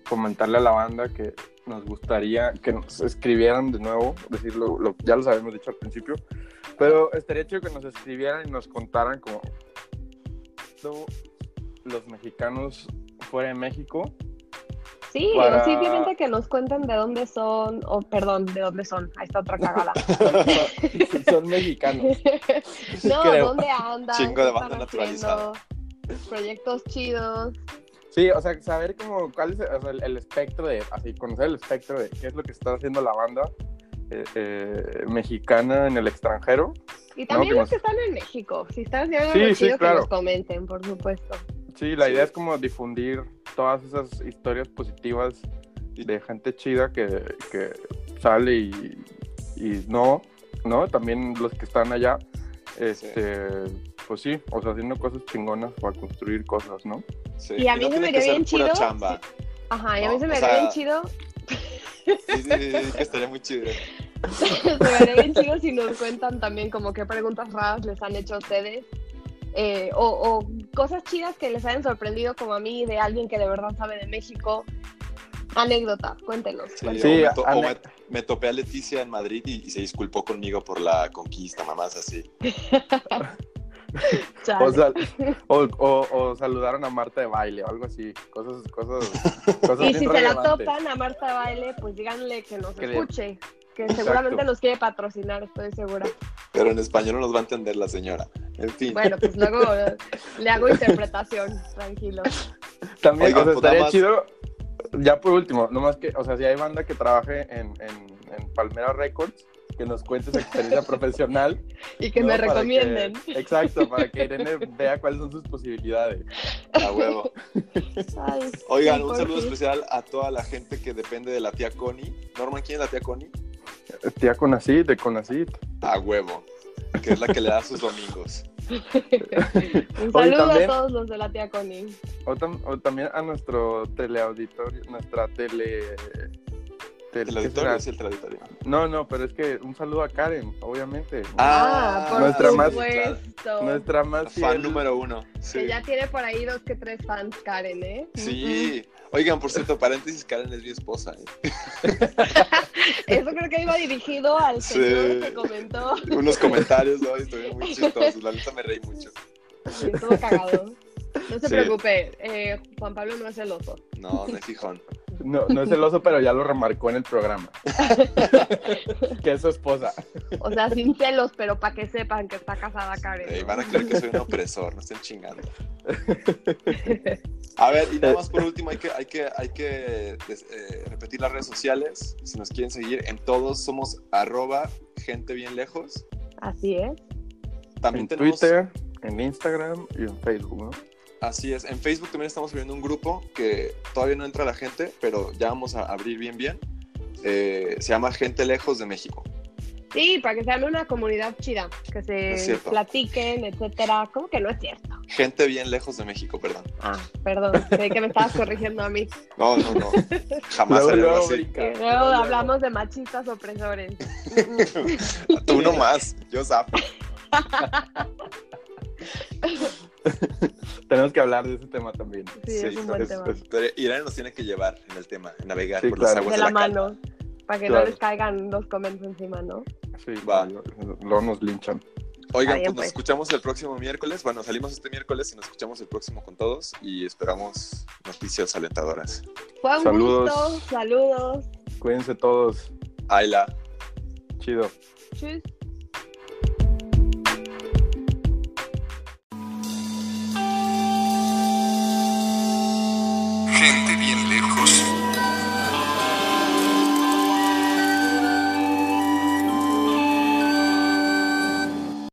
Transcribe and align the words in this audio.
comentarle 0.09 0.57
a 0.57 0.61
la 0.61 0.71
banda 0.71 1.09
que 1.09 1.33
nos 1.65 1.83
gustaría 1.85 2.53
que 2.53 2.73
nos 2.73 3.01
escribieran 3.01 3.71
de 3.71 3.79
nuevo, 3.79 4.13
decirlo, 4.29 4.77
lo, 4.79 4.95
ya 5.03 5.15
los 5.15 5.25
habíamos 5.27 5.53
dicho 5.53 5.71
al 5.71 5.77
principio, 5.77 6.15
pero 6.77 7.11
estaría 7.13 7.47
chido 7.47 7.61
que 7.61 7.69
nos 7.71 7.85
escribieran 7.85 8.47
y 8.47 8.51
nos 8.51 8.67
contaran 8.67 9.19
como 9.19 9.41
los 11.83 12.07
mexicanos 12.07 12.87
fuera 13.21 13.49
de 13.49 13.55
México. 13.55 14.03
Sí, 15.11 15.31
Para- 15.35 15.63
simplemente 15.63 16.15
que 16.17 16.27
nos 16.27 16.47
cuenten 16.47 16.81
de 16.81 16.93
dónde 16.95 17.25
son, 17.25 17.79
o 17.87 18.01
perdón, 18.01 18.45
de 18.47 18.59
dónde 18.61 18.83
son. 18.83 19.09
Ahí 19.17 19.23
está 19.25 19.39
otra 19.39 19.57
cagada. 19.57 19.93
Son 21.29 21.47
mexicanos. 21.47 22.17
no, 23.05 23.21
Creo. 23.21 23.47
dónde 23.47 23.67
andan, 23.69 24.15
Chingo 24.17 24.45
de 24.45 24.51
banda 24.51 24.77
naturalizada. 24.79 25.51
haciendo, 25.51 25.53
proyectos 26.29 26.83
chidos. 26.85 27.53
Sí, 28.09 28.29
o 28.31 28.39
sea, 28.41 28.61
saber 28.61 28.95
como 28.95 29.31
cuál 29.31 29.53
es 29.53 29.59
o 29.59 29.81
sea, 29.81 29.91
el, 29.91 30.03
el 30.03 30.17
espectro 30.17 30.67
de, 30.67 30.81
así, 30.91 31.13
conocer 31.15 31.45
el 31.47 31.55
espectro 31.55 31.99
de 31.99 32.09
qué 32.09 32.27
es 32.27 32.33
lo 32.35 32.43
que 32.43 32.51
está 32.51 32.73
haciendo 32.75 33.01
la 33.01 33.11
banda 33.11 33.49
eh, 34.09 34.23
eh, 34.35 35.03
mexicana 35.07 35.87
en 35.87 35.97
el 35.97 36.07
extranjero. 36.07 36.73
Y 37.17 37.25
también 37.25 37.53
los 37.55 37.61
nos- 37.61 37.69
que 37.69 37.75
están 37.77 37.95
en 38.07 38.13
México. 38.13 38.67
Si 38.73 38.81
están 38.83 39.03
haciendo 39.05 39.33
Sí, 39.33 39.39
algo 39.41 39.55
sí, 39.55 39.65
chido, 39.65 39.77
claro. 39.77 39.95
que 39.95 39.99
nos 40.01 40.09
comenten, 40.09 40.65
por 40.65 40.85
supuesto. 40.85 41.35
Sí, 41.75 41.95
la 41.95 42.05
Sí. 42.05 42.11
idea 42.13 42.23
es 42.23 42.31
como 42.31 42.57
difundir 42.57 43.23
todas 43.55 43.83
esas 43.83 44.21
historias 44.21 44.67
positivas 44.69 45.41
de 45.93 46.19
gente 46.21 46.55
chida 46.55 46.91
que, 46.93 47.07
que 47.51 47.73
sale 48.21 48.53
y, 48.53 48.97
y 49.57 49.85
no, 49.89 50.21
¿no? 50.65 50.87
También 50.87 51.33
los 51.39 51.51
que 51.53 51.65
están 51.65 51.91
allá, 51.91 52.17
este, 52.79 53.47
pues 54.07 54.21
sí, 54.21 54.39
o 54.51 54.61
sea, 54.61 54.71
haciendo 54.71 54.95
cosas 54.97 55.23
chingonas 55.25 55.71
para 55.81 55.97
construir 55.99 56.45
cosas, 56.45 56.85
¿no? 56.85 57.03
Sí, 57.37 57.55
Y 57.57 57.67
a 57.67 57.75
mí 57.75 57.85
no 57.85 57.91
se 57.91 57.99
me 57.99 58.07
tiene 58.07 58.11
que 58.11 58.17
haría 58.17 58.21
ser 58.21 58.31
bien 58.33 58.45
chido. 58.45 58.69
chamba. 58.73 59.19
Ajá, 59.69 59.99
y 59.99 60.03
a 60.03 60.09
mí 60.09 60.13
No, 60.15 60.19
se 60.19 60.27
me 60.27 60.35
sea- 60.37 60.53
bien 60.59 60.69
chido. 60.71 61.01
Sí, 61.47 62.17
sí, 62.27 62.43
sí, 62.43 62.51
sí, 62.51 62.91
que 62.95 63.03
estaría 63.03 63.27
muy 63.27 63.39
chido. 63.39 63.65
se 64.37 64.77
me 64.79 64.87
haría 64.97 65.15
bien 65.15 65.33
chido 65.33 65.59
si 65.59 65.71
nos 65.71 65.97
cuentan 65.97 66.39
también 66.39 66.69
como 66.69 66.93
qué 66.93 67.05
preguntas 67.05 67.51
raras 67.51 67.85
les 67.85 68.01
han 68.01 68.15
hecho 68.15 68.35
a 68.35 68.37
ustedes. 68.39 68.85
eh, 69.57 69.89
o, 69.95 70.05
o 70.05 70.47
cosas 70.75 71.03
chidas 71.05 71.35
que 71.37 71.49
les 71.49 71.65
hayan 71.65 71.81
sorprendido 71.81 72.35
como 72.35 72.53
a 72.53 72.59
mí 72.59 72.85
de 72.85 72.97
alguien 72.99 73.27
que 73.29 73.37
de 73.39 73.47
verdad 73.47 73.75
sabe 73.77 73.97
de 73.97 74.05
México. 74.07 74.65
Anécdota, 75.55 76.17
cuéntenos. 76.25 76.69
Sí, 76.75 76.85
cuéntenos. 76.85 77.01
Sí, 77.01 77.41
o, 77.41 77.55
me 77.61 77.75
to- 77.75 77.79
o 77.85 77.89
me 78.09 78.21
topé 78.21 78.49
a 78.49 78.51
Leticia 78.53 79.01
en 79.01 79.09
Madrid 79.09 79.41
y, 79.45 79.65
y 79.65 79.69
se 79.69 79.79
disculpó 79.79 80.25
conmigo 80.25 80.61
por 80.63 80.81
la 80.81 81.09
conquista, 81.11 81.63
mamás 81.63 81.95
así. 81.95 82.29
O, 84.59 84.71
sal- 84.71 84.93
o, 85.47 85.67
o- 85.77 86.07
o 86.11 86.35
saludaron 86.35 86.83
a 86.85 86.89
Marta 86.89 87.21
de 87.21 87.27
baile 87.27 87.63
o 87.63 87.67
algo 87.69 87.85
así, 87.85 88.13
cosas, 88.29 88.61
cosas, 88.71 89.09
cosas 89.61 89.79
y 89.89 89.93
si 89.93 90.05
se 90.07 90.21
la 90.21 90.41
topan 90.43 90.87
a 90.87 90.95
Marta 90.95 91.33
Baile, 91.33 91.73
pues 91.81 91.95
díganle 91.95 92.43
que 92.43 92.57
nos 92.57 92.75
Que 92.75 92.87
le- 92.87 92.99
escuche. 92.99 93.39
Que 93.75 93.83
Exacto. 93.83 94.03
seguramente 94.03 94.43
nos 94.45 94.59
quiere 94.61 94.77
patrocinar, 94.77 95.43
estoy 95.43 95.69
segura. 95.73 96.05
Pero 96.53 96.69
en 96.71 96.79
español 96.79 97.15
no 97.15 97.21
nos 97.21 97.33
va 97.33 97.39
a 97.39 97.41
entender 97.41 97.75
la 97.75 97.89
señora. 97.89 98.25
En 98.57 98.69
fin. 98.69 98.93
Bueno, 98.93 99.17
pues 99.19 99.35
luego 99.35 99.59
le 100.39 100.49
hago 100.49 100.69
interpretación, 100.69 101.61
tranquilo. 101.73 102.23
También, 103.01 103.35
Oigan, 103.35 103.41
o 103.41 103.43
sea, 103.43 103.53
pues 103.53 103.55
estaría 103.57 103.81
más- 103.81 103.91
chido 103.91 104.25
Ya 104.93 105.19
por 105.19 105.33
último, 105.33 105.67
nomás 105.71 105.97
que, 105.97 106.13
o 106.15 106.23
sea, 106.23 106.37
si 106.37 106.45
hay 106.45 106.55
banda 106.55 106.85
que 106.85 106.93
trabaje 106.95 107.41
en, 107.53 107.73
en, 107.81 108.15
en 108.37 108.53
Palmera 108.53 108.93
Records, 108.93 109.45
que 109.77 109.85
nos 109.85 110.03
cuente 110.03 110.31
su 110.31 110.37
experiencia 110.39 110.81
profesional. 110.87 111.59
Y 111.99 112.11
que 112.11 112.21
¿no? 112.21 112.27
me 112.27 112.33
Para 112.39 112.53
recomienden. 112.53 113.13
exacto, 113.27 113.87
para 113.89 114.09
que 114.09 114.23
Irene 114.25 114.57
vea 114.77 114.99
cuáles 114.99 115.19
son 115.19 115.31
sus 115.31 115.41
posibilidades. 115.43 116.25
A 116.73 116.91
huevo. 116.91 117.31
Ay, 118.17 118.51
Oigan, 118.69 119.01
un 119.03 119.15
saludo 119.15 119.39
especial 119.39 119.83
a 119.89 120.01
toda 120.01 120.31
la 120.31 120.43
gente 120.43 120.79
que 120.81 120.93
depende 120.93 121.31
de 121.31 121.39
la 121.39 121.51
tía 121.51 121.71
Connie. 121.71 122.13
Norman, 122.37 122.61
¿quién 122.65 122.75
es 122.81 122.85
la 122.85 122.87
tía 122.91 123.01
Connie? 123.01 123.29
Tía 124.19 124.35
Conacit, 124.35 124.85
de 124.87 124.97
Conacit. 124.97 125.49
A 125.81 125.99
huevo. 125.99 126.43
Que 127.01 127.13
es 127.13 127.19
la 127.19 127.27
que 127.27 127.41
le 127.41 127.49
da 127.49 127.61
sus 127.61 127.81
domingos. 127.81 128.43
Un 128.69 130.11
Oye, 130.13 130.31
saludo 130.31 130.47
también- 130.47 130.63
a 130.71 130.73
todos 130.73 130.91
los 130.91 131.07
de 131.07 131.17
la 131.17 131.31
tía 131.31 131.49
Connie. 131.49 131.95
O, 132.25 132.35
tam- 132.35 132.59
o 132.65 132.77
también 132.79 133.09
a 133.13 133.21
nuestro 133.21 133.83
teleauditorio, 133.95 134.81
nuestra 134.89 135.27
tele... 135.29 135.95
tele- 137.15 137.29
El 137.29 137.33
¿qué 137.35 137.39
auditorio 137.39 137.75
es 137.75 137.87
el 137.87 138.01
auditorio. 138.01 138.39
No, 138.65 138.87
no, 138.87 139.07
pero 139.07 139.23
es 139.23 139.33
que 139.33 139.55
un 139.61 139.73
saludo 139.75 140.03
a 140.03 140.09
Karen, 140.09 140.53
obviamente. 140.59 141.21
Ah, 141.37 142.07
por 142.09 142.19
nuestra 142.21 142.51
más- 142.51 142.69
supuesto. 142.71 143.61
Nuestra 143.63 144.03
más 144.03 144.33
Fan 144.33 144.57
fiel- 144.57 144.61
número 144.63 144.97
uno. 144.97 145.23
Que 145.33 145.41
Sí. 145.41 145.67
ya 145.67 145.81
tiene 145.81 146.07
por 146.07 146.23
ahí 146.23 146.43
dos 146.45 146.61
que 146.63 146.75
tres 146.75 146.99
fans, 147.05 147.35
Karen, 147.45 147.81
¿eh? 147.83 148.07
Sí. 148.15 148.83
Oigan, 149.11 149.39
por 149.39 149.49
cierto, 149.49 149.77
paréntesis, 149.79 150.25
Karen 150.25 150.51
es 150.51 150.61
mi 150.61 150.69
esposa. 150.71 151.15
¿eh? 151.43 151.49
Eso 153.07 153.25
creo 153.31 153.49
que 153.49 153.61
iba 153.61 153.75
dirigido 153.77 154.37
al 154.37 154.61
Sí. 154.61 154.73
señor 154.73 155.21
que 155.21 155.33
comentó. 155.33 155.95
Unos 156.11 156.37
comentarios, 156.37 157.01
¿no? 157.01 157.15
Estuvieron 157.15 157.57
muy 157.57 157.73
chistosos. 157.73 158.21
La 158.23 158.31
neta 158.31 158.51
me 158.51 158.61
reí 158.63 158.79
mucho. 158.81 159.09
Sí, 159.71 159.89
estuvo 159.93 160.17
cagado. 160.19 160.65
No 161.29 161.39
se 161.39 161.47
Sí. 161.47 161.53
preocupe, 161.53 162.11
eh, 162.19 162.59
Juan 162.77 162.93
Pablo 162.93 163.15
no 163.17 163.27
es 163.29 163.35
celoso. 163.35 163.75
No, 163.99 164.25
no 164.27 164.37
es 164.37 164.45
fijón. 164.45 164.81
No, 165.23 165.47
no 165.47 165.63
es 165.63 165.69
celoso, 165.69 166.01
pero 166.01 166.19
ya 166.19 166.33
lo 166.33 166.43
remarcó 166.43 166.89
en 166.89 166.97
el 166.97 167.03
programa. 167.03 167.49
que 169.23 169.31
es 169.31 169.41
su 169.41 169.49
esposa. 169.49 169.93
O 170.39 170.51
sea, 170.51 170.69
sin 170.69 170.95
celos, 170.95 171.31
pero 171.35 171.59
para 171.59 171.73
que 171.75 171.87
sepan 171.87 172.27
que 172.27 172.35
está 172.37 172.55
casada 172.55 172.95
Karen. 172.97 173.45
Van 173.45 173.59
a 173.59 173.63
creer 173.63 173.87
que 173.87 173.99
soy 173.99 174.09
un 174.09 174.17
opresor, 174.17 174.73
no 174.75 174.81
estén 174.81 174.99
chingando. 175.01 175.41
A 177.57 177.71
ver, 177.71 177.87
y 177.93 177.99
nada 177.99 178.15
más 178.15 178.29
por 178.29 178.43
último, 178.43 178.69
hay 178.69 178.77
que, 178.77 178.91
hay 178.91 179.05
que, 179.05 179.29
hay 179.37 179.49
que 179.49 180.17
eh, 180.27 180.85
repetir 180.89 181.21
las 181.21 181.31
redes 181.31 181.45
sociales. 181.45 182.17
Si 182.23 182.37
nos 182.37 182.49
quieren 182.49 182.69
seguir, 182.69 183.05
en 183.07 183.17
todos 183.17 183.63
somos 183.63 184.01
arroba 184.11 184.69
gente 184.97 185.33
bien 185.33 185.55
lejos. 185.55 186.05
Así 186.41 186.75
es. 186.75 186.91
También 187.81 188.03
en 188.03 188.07
tenemos, 188.09 188.39
Twitter, 188.39 188.69
en 189.03 189.19
Instagram 189.19 189.87
y 189.97 190.03
en 190.03 190.17
Facebook, 190.19 190.63
¿no? 190.63 190.71
Así 191.27 191.53
es, 191.53 191.65
en 191.65 191.79
Facebook 191.79 192.09
también 192.09 192.27
estamos 192.27 192.51
subiendo 192.51 192.73
un 192.73 192.81
grupo 192.81 193.23
que 193.35 193.75
todavía 193.93 194.15
no 194.15 194.25
entra 194.25 194.45
la 194.45 194.53
gente, 194.53 194.91
pero 195.01 195.31
ya 195.33 195.49
vamos 195.49 195.75
a 195.75 195.85
abrir 195.85 196.17
bien 196.17 196.37
bien. 196.37 196.59
Eh, 197.23 197.77
se 197.79 197.89
llama 197.89 198.11
Gente 198.11 198.45
Lejos 198.45 198.77
de 198.77 198.85
México. 198.85 199.23
Sí, 199.95 200.19
para 200.21 200.35
que 200.35 200.43
sean 200.43 200.63
una 200.65 200.85
comunidad 200.85 201.33
chida, 201.39 201.69
que 201.91 202.37
se 202.37 202.57
platiquen, 202.57 203.45
etcétera. 203.45 204.09
¿Cómo 204.13 204.27
que 204.27 204.41
no 204.41 204.49
es 204.49 204.59
cierto? 204.59 204.89
Gente 205.07 205.47
bien 205.47 205.71
lejos 205.71 205.95
de 205.95 206.03
México, 206.03 206.37
perdón. 206.37 206.63
Ah, 206.81 206.99
perdón, 207.23 207.65
creí 207.69 207.89
que 207.89 208.01
me 208.01 208.07
estabas 208.07 208.33
corrigiendo 208.33 208.83
a 208.83 208.89
mí. 208.89 209.07
No, 209.37 209.55
no, 209.55 209.73
no. 209.73 209.91
Jamás 210.49 210.83
Luego, 210.83 210.89
salió 210.89 211.05
luego 211.05 211.23
así. 211.23 211.33
brinca. 211.35 211.61
Luego 211.79 212.05
hablamos 212.07 212.59
de 212.59 212.69
machistas 212.71 213.25
opresores. 213.29 213.93
Tú 215.45 215.61
no 215.61 215.71
más, 215.71 216.17
yo 216.29 216.43
zafo. 216.43 216.75
Tenemos 220.89 221.11
que 221.13 221.19
hablar 221.19 221.45
de 221.47 221.55
ese 221.55 221.67
tema 221.67 221.91
también. 221.91 222.25
Sí, 222.45 222.57
es 222.57 222.75
un 222.77 222.87
buen 222.87 223.01
es- 223.01 223.09
tema. 223.09 223.23
es- 223.27 223.43
Pero 223.49 223.67
Irene 223.75 224.03
nos 224.03 224.13
tiene 224.15 224.31
que 224.33 224.43
llevar 224.43 224.79
en 224.89 224.97
el 224.97 225.07
tema, 225.07 225.31
en 225.39 225.47
navegar 225.47 225.81
Sí, 225.81 225.89
por 225.89 225.99
claro. 225.99 226.15
las 226.15 226.21
aguas 226.21 226.35
De 226.37 226.37
de, 226.45 226.51
la 226.53 226.59
calma. 226.59 226.83
mano, 226.83 226.97
para 227.47 227.59
que 227.59 227.67
Claro. 227.67 227.83
no 227.85 227.89
les 227.89 227.99
caigan 227.99 228.49
los 228.51 228.65
comments 228.67 229.03
encima, 229.03 229.41
¿no? 229.41 229.63
sí, 230.05 230.13
Va. 230.27 230.45
luego 230.45 231.21
nos 231.21 231.41
linchan. 231.41 231.81
Oigan, 232.33 232.55
bien, 232.55 232.65
pues 232.65 232.67
nos 232.67 232.75
pues. 232.75 232.87
escuchamos 232.87 233.29
el 233.31 233.39
próximo 233.39 233.77
miércoles. 233.77 234.21
Bueno, 234.23 234.43
salimos 234.43 234.71
este 234.73 234.89
miércoles 234.89 235.31
y 235.31 235.35
nos 235.37 235.45
escuchamos 235.45 235.79
el 235.79 235.87
próximo 235.87 236.21
con 236.23 236.35
todos 236.35 236.73
y 236.81 237.05
esperamos 237.05 237.85
noticias 238.05 238.55
alentadoras. 238.55 239.21
Fue 239.61 239.77
un 239.77 239.83
Saludos. 239.83 240.31
gusto, 240.31 240.59
saludos. 240.69 241.45
Cuídense 241.79 242.13
todos. 242.15 242.71
Ayla. 243.07 243.45
Chido. 244.39 244.69
Tschüss. 245.13 245.41
Gente 253.57 253.95
bien 253.95 254.29
lejos 254.29 255.04